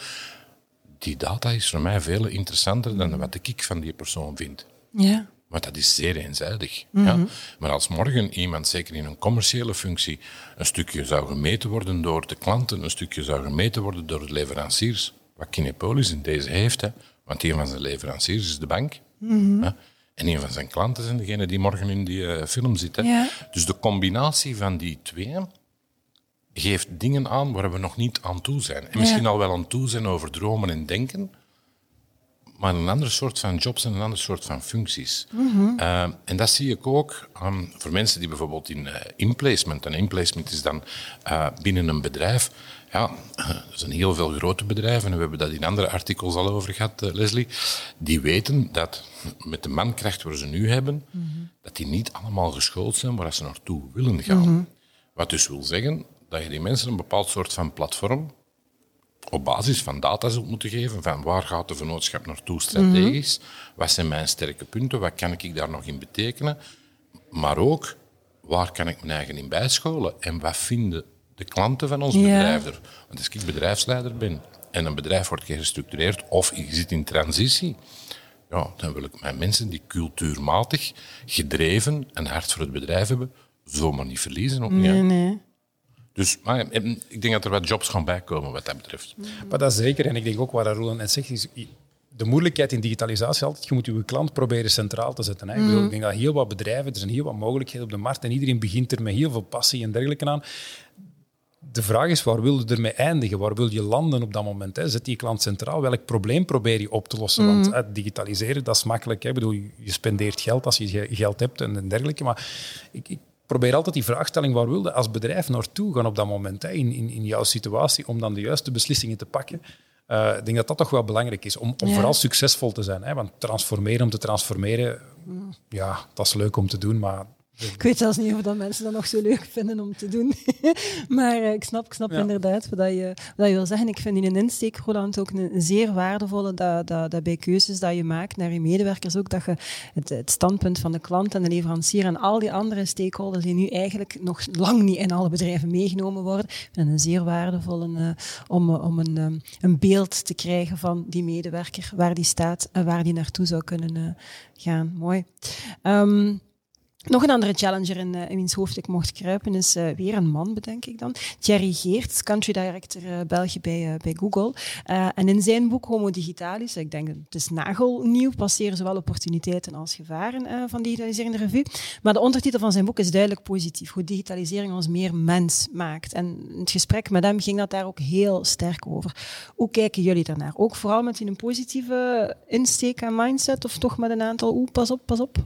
Die 0.99 1.16
data 1.16 1.51
is 1.51 1.71
voor 1.71 1.81
mij 1.81 2.01
veel 2.01 2.27
interessanter 2.27 2.97
dan 2.97 3.18
wat 3.18 3.35
ik 3.42 3.62
van 3.62 3.81
die 3.81 3.92
persoon 3.92 4.37
vind. 4.37 4.66
Ja. 4.93 5.31
Maar 5.49 5.61
dat 5.61 5.77
is 5.77 5.95
zeer 5.95 6.17
eenzijdig. 6.17 6.85
Mm 6.91 7.07
-hmm. 7.07 7.21
ja. 7.21 7.27
Maar 7.59 7.71
als 7.71 7.89
morgen 7.89 8.33
iemand, 8.35 8.69
zeker 8.69 8.95
in 8.95 9.05
een 9.05 9.19
commerciële 9.19 9.75
functie, 9.75 10.19
een 10.57 10.67
stukje 10.67 11.05
zou 11.05 11.27
gemeten 11.27 11.71
worden 11.71 12.03
door 12.03 12.27
de 12.27 12.35
klanten, 12.35 12.83
een 12.83 12.91
stukje 12.91 13.23
zou 13.23 13.43
gemeten 13.43 13.83
worden 13.83 14.07
door 14.07 14.27
de 14.27 14.33
leveranciers, 14.33 15.15
wat 15.37 15.49
Kinepolis 15.51 16.11
in 16.11 16.23
deze 16.23 16.51
heeft, 16.51 16.81
hè, 16.81 16.89
want 17.25 17.43
een 17.45 17.55
van 17.55 17.67
zijn 17.67 17.81
leveranciers 17.81 18.49
is 18.49 18.59
de 18.59 18.67
bank. 18.67 19.01
Mm 19.19 19.29
-hmm. 19.29 19.63
ja. 19.63 19.77
En 20.15 20.27
een 20.27 20.41
van 20.41 20.51
zijn 20.51 20.69
klanten 20.69 21.05
zijn 21.05 21.17
degene 21.17 21.47
die 21.47 21.59
morgen 21.59 21.89
in 21.89 22.05
die 22.05 22.21
uh, 22.21 22.45
film 22.45 22.77
zit. 22.77 22.97
Hè. 22.97 23.03
Ja. 23.03 23.29
Dus 23.51 23.67
de 23.67 23.79
combinatie 23.79 24.57
van 24.57 24.77
die 24.77 24.99
twee 25.03 25.37
geeft 26.55 26.89
dingen 26.91 27.29
aan 27.29 27.53
waar 27.53 27.73
we 27.73 27.79
nog 27.79 27.97
niet 27.97 28.19
aan 28.23 28.41
toe 28.41 28.61
zijn. 28.61 28.89
En 28.89 28.99
misschien 28.99 29.23
ja. 29.23 29.29
al 29.29 29.39
wel 29.39 29.53
aan 29.53 29.67
toe 29.67 29.89
zijn 29.89 30.07
over 30.07 30.31
dromen 30.31 30.71
en 30.71 30.87
denken, 30.87 31.31
maar 32.62 32.75
een 32.75 32.88
ander 32.88 33.11
soort 33.11 33.38
van 33.38 33.57
jobs 33.57 33.85
en 33.85 33.94
een 33.94 34.01
ander 34.01 34.18
soort 34.18 34.44
van 34.44 34.62
functies. 34.62 35.27
Mhm. 35.31 35.42
Mm 35.42 35.53
-hmm. 35.53 35.81
uh, 35.81 36.03
en 36.25 36.37
dat 36.37 36.51
zie 36.51 36.70
ik 36.70 36.87
ook 36.87 37.29
um, 37.42 37.72
voor 37.79 37.92
mensen 37.92 38.20
die 38.20 38.29
bijvoorbeeld 38.29 38.68
in 38.68 38.85
uh, 38.87 38.94
inplacement, 39.16 39.87
en 39.87 39.94
inplacement 39.94 40.51
is 40.51 40.62
dan 40.62 40.83
uh, 41.31 41.46
binnen 41.62 41.88
een 41.88 42.01
bedrijf, 42.01 42.51
ja, 42.92 43.11
er 43.37 43.64
zijn 43.75 43.90
heel 43.90 44.14
veel 44.14 44.29
grote 44.29 44.64
bedrijven, 44.64 45.09
en 45.09 45.14
we 45.14 45.20
hebben 45.20 45.38
dat 45.38 45.51
in 45.51 45.64
andere 45.64 45.90
artikels 45.90 46.35
al 46.35 46.48
over 46.48 46.75
gehad, 46.75 47.01
Leslie, 47.01 47.46
die 47.98 48.20
weten 48.20 48.68
dat 48.72 49.05
met 49.38 49.62
de 49.62 49.68
mankracht 49.68 50.22
waar 50.22 50.37
ze 50.37 50.46
nu 50.46 50.70
hebben, 50.70 50.94
mm 51.11 51.31
-hmm. 51.33 51.51
dat 51.62 51.77
die 51.77 51.87
niet 51.87 52.12
allemaal 52.12 52.51
geschoold 52.51 52.96
zijn 52.96 53.16
waar 53.16 53.35
ze 53.35 53.42
naartoe 53.42 53.83
willen 53.92 54.22
gaan. 54.22 54.38
Mm 54.38 54.44
-hmm. 54.44 54.68
Wat 55.14 55.31
dus 55.31 55.48
wil 55.48 55.62
zeggen 55.62 56.05
dat 56.29 56.42
je 56.42 56.48
die 56.48 56.61
mensen 56.61 56.88
een 56.88 56.96
bepaald 56.96 57.29
soort 57.29 57.53
van 57.53 57.72
platform 57.72 58.31
op 59.31 59.45
basis 59.45 59.83
van 59.83 60.01
data 60.01 60.29
zult 60.29 60.49
moeten 60.49 60.71
geven 60.71 61.03
van 61.03 61.23
waar 61.23 61.43
gaat 61.43 61.69
de 61.69 61.75
vennootschap 61.75 62.27
naartoe 62.27 62.63
strategisch, 62.63 63.39
mm 63.39 63.45
-hmm. 63.45 63.73
wat 63.77 63.91
zijn 63.91 64.09
mijn 64.09 64.29
sterke 64.29 64.65
punten, 64.65 65.01
wat 65.01 65.15
kan 65.15 65.33
ik 65.33 65.55
daar 65.55 65.71
nog 65.71 65.85
in 65.85 65.99
betekenen, 65.99 66.59
maar 67.31 67.59
ook 67.59 67.97
waar 68.41 68.73
kan 68.73 68.89
ik 68.89 69.03
mijn 69.03 69.17
eigen 69.17 69.37
in 69.37 69.49
bijscholen 69.49 70.15
en 70.21 70.39
wat 70.39 70.57
vinden 70.57 71.05
de 71.35 71.45
klanten 71.45 71.89
van 71.89 72.03
ons 72.03 72.15
ja. 72.15 72.21
bedrijf 72.21 72.67
er. 72.67 72.81
Want 73.07 73.19
als 73.19 73.29
ik 73.29 73.45
bedrijfsleider 73.45 74.17
ben 74.17 74.43
en 74.71 74.85
een 74.85 74.95
bedrijf 74.95 75.29
wordt 75.29 75.45
gestructureerd 75.45 76.29
of 76.29 76.57
je 76.57 76.75
zit 76.75 76.93
in 76.93 77.05
transitie, 77.05 77.77
ja, 78.51 78.71
dan 78.77 78.93
wil 78.93 79.05
ik 79.05 79.21
mijn 79.21 79.39
mensen 79.39 79.69
die 79.69 79.83
cultuurmatig, 79.87 80.93
gedreven 81.27 82.09
en 82.13 82.27
hard 82.27 82.53
voor 82.53 82.63
het 82.63 82.73
bedrijf 82.73 83.09
hebben, 83.09 83.33
zomaar 83.65 84.07
niet 84.07 84.21
verliezen. 84.21 84.63
Ook 84.63 84.71
niet, 84.71 84.91
nee, 84.91 85.03
nee. 85.03 85.41
Dus 86.12 86.38
maar, 86.42 86.72
ik 87.09 87.22
denk 87.22 87.33
dat 87.33 87.44
er 87.44 87.51
wat 87.51 87.68
jobs 87.68 87.88
gaan 87.88 88.05
bijkomen 88.05 88.53
wat 88.53 88.64
dat 88.64 88.77
betreft. 88.77 89.14
Maar 89.48 89.59
dat 89.59 89.72
zeker. 89.72 90.07
En 90.07 90.16
ik 90.16 90.25
denk 90.25 90.40
ook 90.40 90.53
wat 90.53 90.66
Roland 90.66 90.98
net 90.98 91.11
zegt, 91.11 91.31
is 91.31 91.48
de 92.16 92.25
moeilijkheid 92.25 92.72
in 92.72 92.81
digitalisatie 92.81 93.46
altijd, 93.46 93.68
je 93.68 93.75
moet 93.75 93.87
je 93.87 94.05
klant 94.05 94.33
proberen 94.33 94.70
centraal 94.70 95.12
te 95.12 95.22
zetten. 95.22 95.48
Hè. 95.48 95.57
Mm. 95.57 95.62
Ik, 95.62 95.68
bedoel, 95.68 95.85
ik 95.85 95.90
denk 95.90 96.03
dat 96.03 96.12
heel 96.12 96.33
wat 96.33 96.48
bedrijven, 96.48 96.92
er 96.92 96.98
zijn 96.98 97.11
heel 97.11 97.25
wat 97.25 97.37
mogelijkheden 97.37 97.87
op 97.87 97.90
de 97.90 97.96
markt 97.96 98.25
en 98.25 98.31
iedereen 98.31 98.59
begint 98.59 98.92
er 98.92 99.03
met 99.03 99.14
heel 99.14 99.31
veel 99.31 99.40
passie 99.40 99.83
en 99.83 99.92
dergelijke 99.92 100.25
aan. 100.25 100.42
De 101.72 101.83
vraag 101.83 102.09
is, 102.09 102.22
waar 102.22 102.42
wil 102.42 102.59
je 102.59 102.64
ermee 102.64 102.92
eindigen? 102.92 103.38
Waar 103.38 103.55
wil 103.55 103.70
je 103.70 103.83
landen 103.83 104.22
op 104.22 104.33
dat 104.33 104.44
moment? 104.44 104.77
Hè? 104.77 104.88
Zet 104.88 105.05
die 105.05 105.16
klant 105.16 105.42
centraal. 105.42 105.81
Welk 105.81 106.05
probleem 106.05 106.44
probeer 106.44 106.81
je 106.81 106.90
op 106.90 107.09
te 107.09 107.16
lossen? 107.16 107.44
Mm. 107.44 107.62
Want 107.62 107.75
hè, 107.75 107.92
digitaliseren, 107.92 108.64
dat 108.64 108.77
is 108.77 108.85
makkelijk. 108.85 109.22
Hè? 109.22 109.29
Ik 109.29 109.35
bedoel, 109.35 109.53
je 109.53 109.92
spendeert 109.92 110.40
geld 110.40 110.66
als 110.66 110.77
je 110.77 111.07
geld 111.11 111.40
hebt 111.40 111.61
en 111.61 111.88
dergelijke. 111.88 112.25
Maar 112.25 112.46
ik, 112.92 113.09
ik 113.09 113.18
probeer 113.53 113.75
altijd 113.75 113.95
die 113.95 114.05
vraagstelling, 114.05 114.55
waar 114.55 114.69
wilde 114.69 114.93
als 114.93 115.11
bedrijf 115.11 115.49
naartoe 115.49 115.95
gaan 115.95 116.07
op 116.07 116.17
dat 116.17 116.27
moment, 116.27 116.62
hè, 116.62 116.71
in, 116.71 116.93
in, 116.93 117.11
in 117.11 117.25
jouw 117.25 117.45
situatie, 117.45 118.09
om 118.09 118.21
dan 118.21 118.35
de 118.35 118.41
juiste 118.41 118.71
beslissingen 118.71 119.17
te 119.17 119.27
pakken. 119.27 119.62
Uh, 120.09 120.37
ik 120.38 120.45
denk 120.45 120.57
dat 120.57 120.69
dat 120.69 120.79
toch 120.79 120.91
wel 120.91 121.05
belangrijk 121.05 121.45
is, 121.45 121.57
om, 121.57 121.75
om 121.83 121.88
ja. 121.88 121.95
vooral 121.95 122.15
succesvol 122.15 122.73
te 122.73 122.83
zijn. 122.83 123.03
Hè, 123.03 123.15
want 123.15 123.31
transformeren 123.38 124.03
om 124.03 124.11
te 124.11 124.19
transformeren, 124.19 125.01
ja, 125.69 125.99
dat 126.15 126.27
is 126.27 126.35
leuk 126.35 126.57
om 126.57 126.69
te 126.69 126.79
doen, 126.79 126.99
maar 126.99 127.27
ik 127.57 127.83
weet 127.83 127.99
zelfs 127.99 128.17
niet 128.17 128.35
of 128.35 128.43
dat 128.43 128.57
mensen 128.57 128.85
dat 128.85 128.93
nog 128.93 129.07
zo 129.07 129.21
leuk 129.21 129.45
vinden 129.51 129.81
om 129.81 129.97
te 129.97 130.09
doen. 130.09 130.33
maar 131.09 131.37
uh, 131.37 131.53
ik 131.53 131.65
snap, 131.65 131.87
ik 131.87 131.93
snap 131.93 132.11
ja. 132.11 132.21
inderdaad 132.21 132.69
wat 132.69 132.88
je, 132.88 133.15
wat 133.37 133.49
je 133.49 133.55
wil 133.55 133.67
zeggen. 133.67 133.88
Ik 133.88 133.99
vind 133.99 134.17
in 134.17 134.25
een 134.25 134.37
insteek, 134.37 134.77
Roland, 134.77 135.19
ook 135.19 135.31
een, 135.31 135.62
zeer 135.62 135.93
waardevolle 135.93 136.55
dat, 136.55 136.87
dat, 136.87 137.11
dat 137.11 137.23
bij 137.23 137.37
keuzes 137.37 137.81
dat 137.81 137.95
je 137.95 138.05
maakt 138.05 138.37
naar 138.37 138.53
je 138.53 138.61
medewerkers 138.61 139.17
ook, 139.17 139.29
dat 139.29 139.45
je 139.45 139.57
het, 139.95 140.09
het, 140.09 140.31
standpunt 140.31 140.79
van 140.79 140.93
de 140.93 140.99
klant 140.99 141.35
en 141.35 141.43
de 141.43 141.49
leverancier 141.49 142.05
en 142.05 142.17
al 142.17 142.38
die 142.38 142.53
andere 142.53 142.85
stakeholders 142.85 143.45
die 143.45 143.55
nu 143.55 143.67
eigenlijk 143.67 144.19
nog 144.21 144.41
lang 144.53 144.83
niet 144.83 144.97
in 144.97 145.12
alle 145.12 145.29
bedrijven 145.29 145.71
meegenomen 145.71 146.23
worden, 146.23 146.47
ik 146.49 146.69
vind 146.73 146.88
een 146.88 146.99
zeer 146.99 147.25
waardevolle 147.25 147.88
uh, 147.88 148.11
om, 148.47 148.75
om 148.75 148.99
een, 148.99 149.17
um, 149.17 149.41
een 149.61 149.79
beeld 149.79 150.25
te 150.25 150.35
krijgen 150.35 150.79
van 150.79 151.05
die 151.09 151.25
medewerker, 151.25 151.91
waar 151.97 152.15
die 152.15 152.25
staat 152.25 152.69
en 152.73 152.85
waar 152.85 153.05
die 153.05 153.12
naartoe 153.12 153.47
zou 153.47 153.65
kunnen 153.65 153.97
uh, 153.97 154.11
gaan. 154.57 154.93
Mooi. 154.97 155.25
Um, 155.83 156.41
nog 157.05 157.23
een 157.23 157.31
andere 157.31 157.53
challenger 157.53 157.97
in, 157.97 158.15
uh, 158.15 158.31
in 158.31 158.37
wiens 158.37 158.53
hoofd 158.53 158.77
ik 158.77 158.87
mocht 158.87 159.12
kruipen 159.12 159.55
is 159.55 159.77
uh, 159.77 159.91
weer 159.97 160.15
een 160.15 160.31
man, 160.31 160.55
bedenk 160.55 160.87
ik 160.87 160.99
dan. 160.99 161.15
Thierry 161.38 161.73
Geert, 161.73 162.23
country 162.23 162.53
director 162.53 163.03
uh, 163.03 163.21
België 163.27 163.61
bij, 163.61 163.97
bij 164.03 164.17
Google. 164.19 164.55
en 165.15 165.29
in 165.29 165.43
zijn 165.43 165.69
boek 165.69 165.85
Homo 165.85 166.11
Digitalis, 166.11 166.77
ik 166.77 166.91
denk 166.91 167.09
het 167.09 167.35
is 167.35 167.49
nagelnieuw, 167.49 168.31
passeren 168.37 168.77
zowel 168.77 168.97
opportuniteiten 168.97 169.75
als 169.75 169.95
gevaren 169.95 170.69
van 170.69 170.83
digitalisering 170.83 171.37
de 171.37 171.41
revue. 171.41 171.65
Maar 172.03 172.12
de 172.12 172.21
ondertitel 172.21 172.61
van 172.61 172.73
zijn 172.73 172.85
boek 172.85 172.99
is 172.99 173.11
duidelijk 173.11 173.43
positief, 173.43 173.91
hoe 173.93 174.05
digitalisering 174.05 174.73
ons 174.73 174.88
meer 174.88 175.15
mens 175.15 175.69
maakt. 175.73 176.12
En 176.12 176.38
het 176.59 176.71
gesprek 176.71 177.11
met 177.11 177.25
hem 177.25 177.41
ging 177.41 177.59
dat 177.59 177.71
daar 177.71 177.87
ook 177.87 177.99
heel 177.99 178.45
sterk 178.45 178.87
over. 178.87 179.17
Hoe 179.55 179.71
kijken 179.71 180.03
jullie 180.03 180.25
daarnaar? 180.25 180.53
Ook 180.57 180.77
vooral 180.77 181.03
met 181.03 181.21
een 181.21 181.37
positieve 181.37 182.37
insteek 182.47 183.01
en 183.01 183.15
mindset 183.15 183.65
of 183.65 183.79
toch 183.79 183.99
met 183.99 184.11
een 184.11 184.23
aantal, 184.23 184.55
oeh, 184.55 184.71
pas 184.73 184.91
op, 184.91 185.01
pas 185.07 185.21
op? 185.21 185.37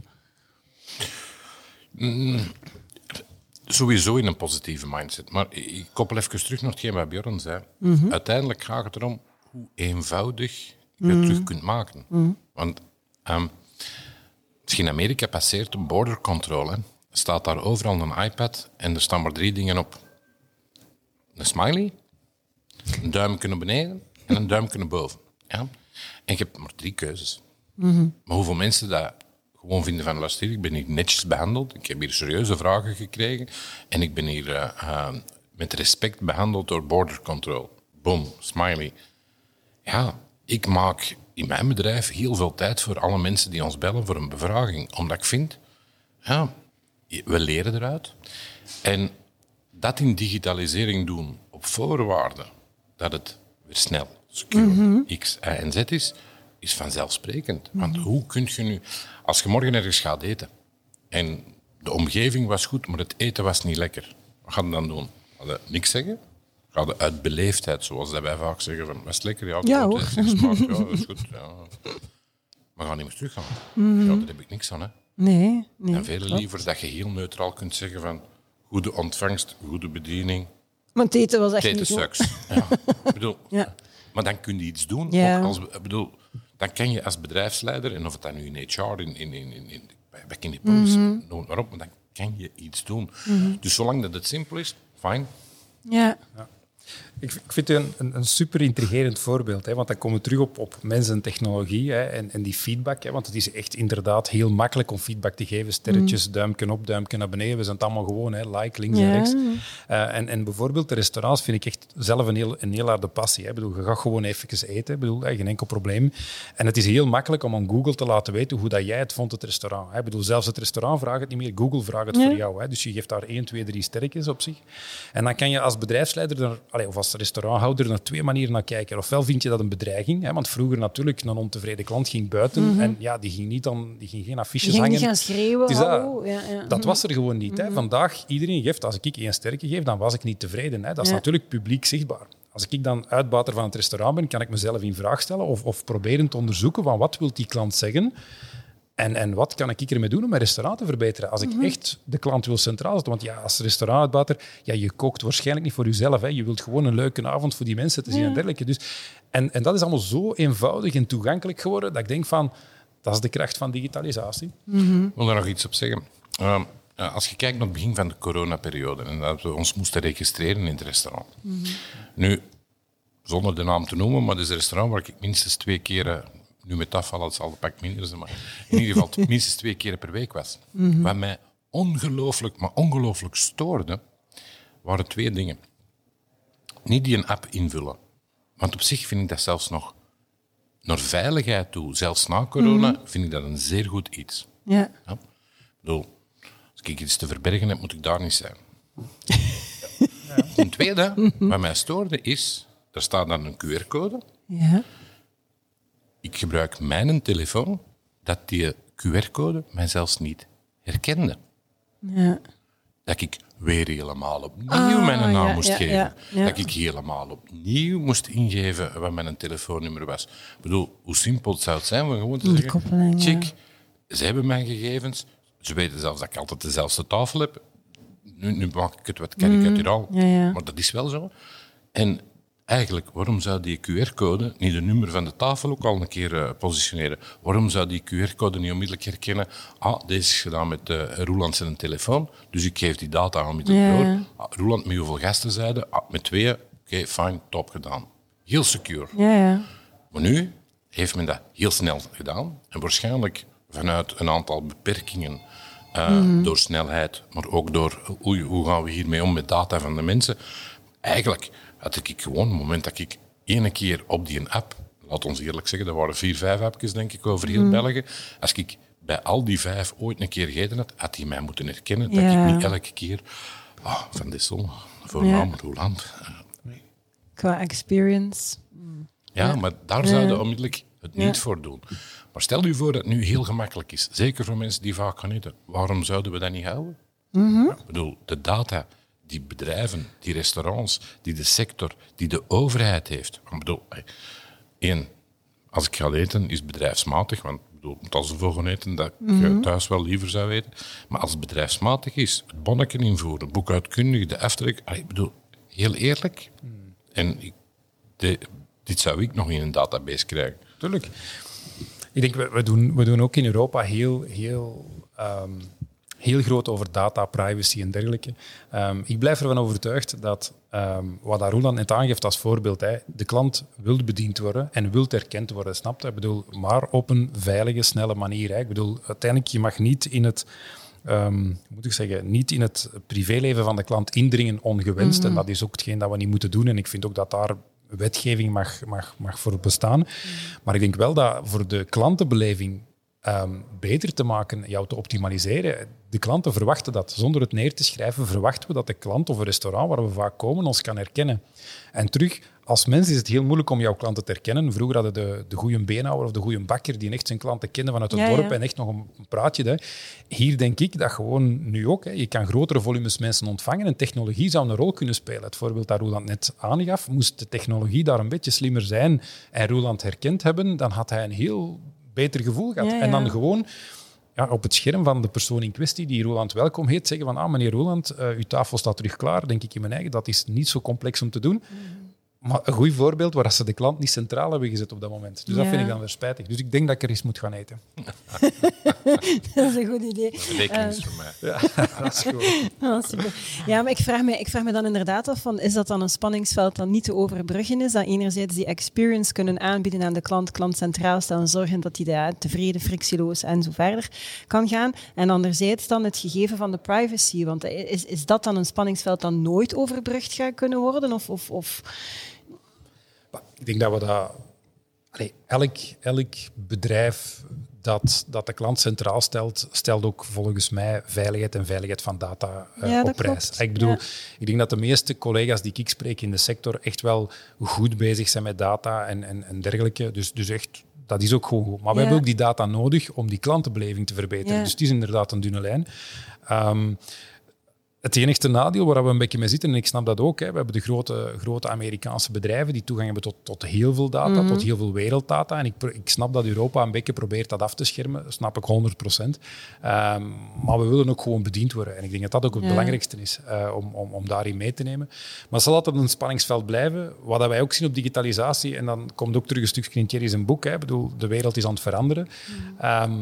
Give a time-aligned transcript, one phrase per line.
[3.67, 5.31] Sowieso in een positieve mindset.
[5.31, 7.63] Maar ik koppel even terug naar hetgeen wat Bjorn zei.
[8.11, 12.05] Uiteindelijk gaat het erom hoe eenvoudig je het terug kunt maken.
[12.53, 12.81] Want
[13.31, 13.51] um,
[14.65, 16.77] je in Amerika passeert, de border control, hè,
[17.11, 19.99] staat daar overal een iPad en er staan maar drie dingen op.
[21.35, 21.93] Een smiley,
[23.03, 25.21] een duimpje naar beneden en een duimpje naar boven.
[25.49, 25.59] Ja?
[26.25, 27.43] En je hebt maar drie keuzes.
[28.25, 29.15] Maar hoeveel mensen dat
[29.67, 33.49] gewoon vinden van luister, ik ben hier netjes behandeld, ik heb hier serieuze vragen gekregen
[33.89, 35.15] en ik ben hier uh, uh,
[35.51, 37.71] met respect behandeld door border control.
[38.03, 38.93] Boom, smiley.
[39.83, 44.07] Ja, ik maak in mijn bedrijf heel veel tijd voor alle mensen die ons bellen
[44.07, 44.95] voor een bevraging.
[44.95, 45.59] Omdat ik vind,
[46.21, 46.55] ja,
[47.09, 48.15] we leren eruit.
[48.83, 49.11] En
[49.71, 52.45] dat in digitalisering doen op voorwaarde
[52.97, 56.15] dat het weer snel, secure, X, Y en Z is,
[56.67, 57.69] is vanzelfsprekend.
[57.73, 58.81] Want hoe kun je nu,
[59.23, 60.49] als je morgen ergens gaat eten
[61.09, 61.45] en
[61.81, 65.09] de omgeving was goed, maar het eten was niet lekker, wat ga je dan doen?
[65.39, 66.19] Ga je niks zeggen?
[66.71, 69.47] Ga je uit beleefdheid, zoals dat wij vaak zeggen, van, was het lekker?
[69.49, 70.01] Ja, Ja, goed, hoor.
[70.01, 71.21] het is gesmaakt, ja, dat is goed.
[71.33, 71.49] Ja.
[72.75, 73.45] Maar ga niet meer teruggaan.
[74.07, 74.81] Ja, daar heb ik niks aan.
[74.81, 74.87] Hè.
[75.15, 75.95] Nee, nee.
[75.95, 78.21] En veel liever dat je heel neutraal kunt zeggen van
[78.69, 80.47] goede ontvangst, goede bediening,
[80.93, 81.87] Want eten was echt niet goed.
[81.87, 82.19] sucks.
[82.49, 82.67] Ja.
[83.05, 83.75] Ik bedoel, Ja.
[84.13, 85.07] Maar dan kun je iets doen.
[85.11, 85.39] Ja.
[85.39, 86.11] Ook als, ik bedoel,
[86.57, 89.53] dan kan je als bedrijfsleider, en of het dan nu in HR, in, in, in,
[89.53, 91.19] in, in, bij bij Kinepolis, Mhm.
[91.29, 93.11] noem het maar op, maar dan kan je iets doen.
[93.61, 95.27] Dus zolang dat het simpel is, fijn.
[95.81, 96.49] Ja.
[97.21, 100.23] Ik, ik vind het een, een, een super intrigerend voorbeeld, hè, want dan komen we
[100.23, 103.03] terug op, op mensen en technologie hè, en, en die feedback.
[103.03, 105.73] Hè, want het is echt inderdaad heel makkelijk om feedback te geven.
[105.73, 107.57] Sterretjes, duimpje op, duimpje naar beneden.
[107.57, 109.35] We zijn het allemaal gewoon, hè, like, links en rechts.
[109.87, 113.07] Eh, en, en bijvoorbeeld de restaurants vind ik echt zelf een heel, een heel harde
[113.07, 113.45] passie.
[113.45, 113.49] Hè.
[113.49, 116.13] Ik bedoel, je gaat gewoon even eten, ik bedoel, geen enkel probleem.
[116.55, 119.13] En het is heel makkelijk om aan Google te laten weten hoe dat jij het
[119.13, 119.93] vond, het restaurant.
[119.93, 119.99] Hè.
[119.99, 122.61] Ik bedoel, zelfs het restaurant vraagt het niet meer, Google vraagt het voor jou.
[122.61, 122.69] Hè.
[122.69, 124.57] Dus je geeft daar 1, 2, 3 sterretjes op zich.
[125.13, 128.63] En dan kan je als bedrijfsleider er, allee, of als restauranthouder naar twee manieren naar
[128.63, 128.99] kijken.
[128.99, 132.81] Ofwel vind je dat een bedreiging, hè, want vroeger natuurlijk een ontevreden klant ging buiten
[132.81, 135.07] en ja, die ging, niet dan, die ging geen affiches ging niet hangen.
[135.07, 135.69] gaan schreeuwen.
[135.69, 136.05] Is dat.
[136.25, 136.65] Ja, ja.
[136.69, 137.59] Dat was er gewoon niet.
[137.59, 137.73] Hè.
[137.73, 140.85] Vandaag, iedereen geeft, als ik één sterke geef, dan was ik niet tevreden.
[140.85, 140.95] Hè.
[140.95, 141.17] Dat is Ja.
[141.17, 142.27] natuurlijk publiek zichtbaar.
[142.53, 145.65] Als ik dan uitbater van het restaurant ben, kan ik mezelf in vraag stellen of,
[145.65, 148.13] of proberen te onderzoeken van wat wil die klant zeggen
[148.97, 151.31] en, en wat kan ik ermee doen om mijn restaurant te verbeteren?
[151.31, 153.11] Als ik echt de klant wil centraal zetten.
[153.11, 156.21] Want ja, als restaurantuitbater, ja, je kookt waarschijnlijk niet voor jezelf.
[156.21, 156.27] Hè.
[156.27, 158.65] Je wilt gewoon een leuke avond voor die mensen te zien en dergelijke.
[158.65, 158.79] Dus,
[159.31, 162.53] en, en dat is allemaal zo eenvoudig en toegankelijk geworden dat ik denk van,
[163.03, 164.51] dat is de kracht van digitalisatie.
[165.07, 166.03] Ik wil daar nog iets op zeggen.
[166.33, 166.63] Ehm,
[166.97, 170.01] ja, als je kijkt naar het begin van de coronaperiode en dat we ons moesten
[170.01, 171.27] registreren in het restaurant.
[172.15, 172.41] Nu,
[173.23, 176.09] zonder de naam te noemen, maar het is een restaurant waar ik minstens twee keer,
[176.09, 176.19] eh,
[176.67, 178.31] nu met afval, het zal een pak minder zijn, maar
[178.69, 180.59] in ieder geval minstens twee keer per week was.
[181.03, 181.39] Wat mij
[181.71, 184.01] ongelooflijk, maar ongelooflijk stoorde,
[184.83, 185.59] waren twee dingen.
[186.85, 187.97] Niet die een app invullen.
[188.57, 189.95] Want op zich vind ik dat zelfs nog
[190.83, 194.47] naar veiligheid toe, zelfs na corona, vind ik dat een zeer goed iets.
[194.65, 194.91] Ja.
[195.07, 195.13] Ja.
[195.13, 195.19] Ik
[195.81, 196.05] bedoel,
[196.73, 198.57] als ik iets te verbergen heb, moet ik daar niet zijn.
[200.57, 204.23] Ten tweede, wat mij stoorde is, er staat dan een QR-code.
[204.47, 204.83] Ja.
[206.27, 207.81] Ik gebruik mijn telefoon,
[208.23, 210.47] dat die QR-code mij zelfs niet
[210.83, 211.37] herkende.
[211.99, 212.41] Ja.
[213.05, 216.15] Dat ik weer helemaal opnieuw Ah, mijn naam ja, moest ja, geven.
[216.45, 220.25] Dat ik helemaal opnieuw moest ingeven wat mijn telefoonnummer was.
[220.25, 223.51] Ik bedoel, hoe simpel het zou het zijn om gewoon te Die zeggen...
[224.09, 225.27] ze hebben mijn gegevens.
[225.61, 227.63] Ze weten zelfs dat ik altijd dezelfde tafel heb.
[228.23, 230.53] Nu, nu maak ik het wat karikaturaal, ja, ja.
[230.53, 231.31] maar dat is wel zo.
[231.93, 232.21] En
[232.67, 236.35] eigenlijk, waarom zou die QR-code niet de nummer van de tafel ook al een keer
[236.45, 237.19] eh, positioneren?
[237.43, 239.47] Waarom zou die QR-code niet onmiddellijk herkennen?
[239.79, 243.87] Ah, deze is gedaan met uh, Roeland zijn telefoon, dus ik geef die data onmiddellijk
[243.87, 243.97] Ja.
[243.97, 244.19] door.
[244.37, 245.91] Ah, Roeland, met hoeveel gasten zeiden?
[245.91, 246.53] Ah, met twee.
[246.87, 248.07] Oké, fijn, top gedaan.
[248.45, 249.07] Heel secure.
[249.17, 249.61] Ja, ja.
[250.11, 250.53] Maar nu
[250.91, 252.61] heeft men dat heel snel gedaan.
[252.69, 255.41] En waarschijnlijk vanuit een aantal beperkingen
[255.93, 259.97] eh, door snelheid, maar ook door hoe, hoe gaan we hiermee om met data van
[259.97, 260.37] de mensen.
[261.01, 264.77] Eigenlijk had ik gewoon, het moment dat ik ene keer op die app,
[265.09, 268.05] laat ons eerlijk zeggen, dat waren vier, vijf appjes denk ik over heel België.
[268.41, 271.67] Als ik bij al die vijf ooit een keer gegeten had, had hij mij moeten
[271.67, 272.11] herkennen.
[272.11, 272.47] Dat Ja.
[272.47, 273.21] ik niet elke keer
[273.83, 274.71] ah, van Dissel,
[275.05, 276.13] voornaam Roeland.
[276.21, 276.29] eh,
[277.35, 278.57] Qua experience.
[279.33, 281.83] Ja, maar daar zouden onmiddellijk het niet voor doen.
[282.33, 284.09] Maar stel u voor dat het nu heel gemakkelijk is.
[284.13, 285.55] Zeker voor mensen die vaak gaan eten.
[285.67, 286.97] Waarom zouden we dat niet houden?
[287.79, 288.87] Ik bedoel, de data
[289.27, 293.41] die bedrijven, die restaurants, die de sector, die de overheid heeft.
[293.51, 294.03] Ik bedoel, eh,
[294.79, 295.09] één,
[295.71, 299.15] als ik ga eten, is bedrijfsmatig, want bedoel, moet als de vogel eten dat ik
[299.19, 300.73] mm thuis wel liever zou weten.
[301.09, 304.83] Maar als het bedrijfsmatig is, het bonneken invoeren, boekhoudkundig, de aftrek.
[304.93, 305.33] Ik bedoel,
[305.69, 306.51] heel eerlijk.
[307.13, 307.53] En ik,
[308.17, 308.39] de,
[308.83, 310.57] dit zou ik nog in een database krijgen.
[310.79, 311.09] Tuurlijk.
[312.13, 315.61] Ik denk, we, we, doen, we doen ook in Europa heel, heel, um,
[316.27, 318.35] heel groot over data, privacy en dergelijke.
[318.75, 323.25] Um, ik blijf ervan overtuigd dat, um, wat Roland net aangeeft als voorbeeld, hè, de
[323.25, 326.05] klant wil bediend worden en wil erkend worden, snapt?
[326.05, 328.51] Ik bedoel, maar op een veilige, snelle manier.
[328.51, 328.59] Hè.
[328.59, 330.47] Ik bedoel, uiteindelijk, je mag niet in het...
[331.09, 335.19] Um, moet ik zeggen, niet in het privéleven van de klant indringen ongewenst.
[335.19, 335.31] Mm -hmm.
[335.31, 336.67] En dat is ook hetgeen dat we niet moeten doen.
[336.67, 337.57] En ik vind ook dat daar
[337.89, 340.07] wetgeving mag, mag, mag voor bestaan.
[340.63, 342.81] Maar ik denk wel dat voor de klantenbeleving
[343.29, 345.89] um, beter te maken, jou te optimaliseren.
[346.11, 347.13] De klanten verwachten dat.
[347.13, 350.13] Zonder het neer te schrijven, verwachten we dat de klant of een restaurant waar we
[350.13, 351.43] vaak komen ons kan herkennen.
[351.93, 354.73] En terug, als mens is het heel moeilijk om jouw klanten te herkennen.
[354.73, 357.93] Vroeger hadden de, de goede beenhouwer of de goede bakker die echt zijn klanten kende
[357.93, 358.55] vanuit het ja, dorp ja.
[358.55, 359.63] en echt nog een praatje.
[359.63, 359.75] Hè.
[360.29, 363.97] Hier denk ik dat gewoon nu ook, hè, je kan grotere volumes mensen ontvangen en
[363.97, 365.43] technologie zou een rol kunnen spelen.
[365.43, 369.69] Het voorbeeld dat Roland net aangaf, moest de technologie daar een beetje slimmer zijn en
[369.69, 371.81] Roland herkend hebben, dan had hij een heel
[372.17, 373.01] beter gevoel ja.
[373.01, 373.67] En dan gewoon
[374.35, 377.37] ja, op het scherm van de persoon in kwestie die Roland welkom heet, zeggen van
[377.37, 380.11] ah, meneer Roland, uh, uw tafel staat terug klaar, denk ik in mijn eigen.
[380.11, 381.63] Dat is niet zo complex om te doen.
[381.71, 382.06] Mm.
[382.47, 385.43] Maar een goed voorbeeld waar ze de klant niet centraal hebben gezet op dat moment.
[385.47, 385.61] Dus Ja.
[385.61, 386.47] dat vind ik dan weer spijtig.
[386.47, 387.81] Dus ik denk dat ik er eens moet gaan eten.
[389.55, 390.31] dat is een goed idee.
[390.31, 391.33] Dat iets voor mij.
[391.41, 391.61] Ja,
[392.03, 392.71] dat is goed.
[392.81, 393.35] Ah, super.
[393.67, 396.01] Ja, maar ik vraag, me, ik vraag me dan inderdaad af, van, is dat dan
[396.01, 397.93] een spanningsveld dat niet te overbruggen is?
[397.93, 402.07] Dat enerzijds die experience kunnen aanbieden aan de klant, klant centraal stellen, zorgen dat die
[402.07, 404.09] daar tevreden, frictieloos en zo verder
[404.47, 404.93] kan gaan.
[405.15, 407.45] En anderzijds dan het gegeven van de privacy.
[407.45, 411.13] Want is, is dat dan een spanningsveld dat nooit overbrugd gaat kunnen worden?
[411.13, 411.83] Of, of, of...
[413.59, 414.31] Ik denk dat we dat...
[415.11, 417.43] Allee, elk, elk bedrijf
[417.81, 422.67] dat, dat de klant centraal stelt, stelt ook volgens mij veiligheid en veiligheid van data
[422.83, 423.45] uh, Ja, dat op prijs.
[423.45, 423.61] klopt.
[423.61, 423.99] Ik bedoel, Ja.
[424.39, 427.97] ik denk dat de meeste collega's die ik spreek in de sector echt wel goed
[427.97, 430.11] bezig zijn met data en, en, en dergelijke.
[430.11, 431.83] Dus, dus echt, dat is ook gewoon goed.
[431.83, 432.01] Maar we Ja.
[432.01, 434.57] hebben ook die data nodig om die klantenbeleving te verbeteren.
[434.57, 434.63] Ja.
[434.63, 435.87] Dus het is inderdaad een dunne lijn.
[436.47, 436.93] Ehm,
[438.07, 440.51] het enigste nadeel waar we een beetje mee zitten, en ik snap dat ook, hè,
[440.51, 444.41] we hebben de grote, grote Amerikaanse bedrijven die toegang hebben tot, tot heel veel data,
[444.41, 444.47] Mhm.
[444.47, 445.59] tot heel veel werelddata.
[445.59, 448.57] En ik, ik snap dat Europa een beetje probeert dat af te schermen, dat snap
[448.57, 449.39] ik 100 procent.
[450.65, 451.97] maar we willen ook gewoon bediend worden.
[451.97, 452.69] En ik denk dat dat ook het Ja.
[452.69, 455.07] belangrijkste is, eh, om, om, om daarin mee te nemen.
[455.09, 457.13] Maar het zal altijd een spanningsveld blijven.
[457.23, 460.07] Wat dat wij ook zien op digitalisatie, en dan komt ook terug een stukje in
[460.07, 462.29] Thierry zijn boek, hè, ik bedoel, de wereld is aan het veranderen.
[462.81, 463.13] Ehm,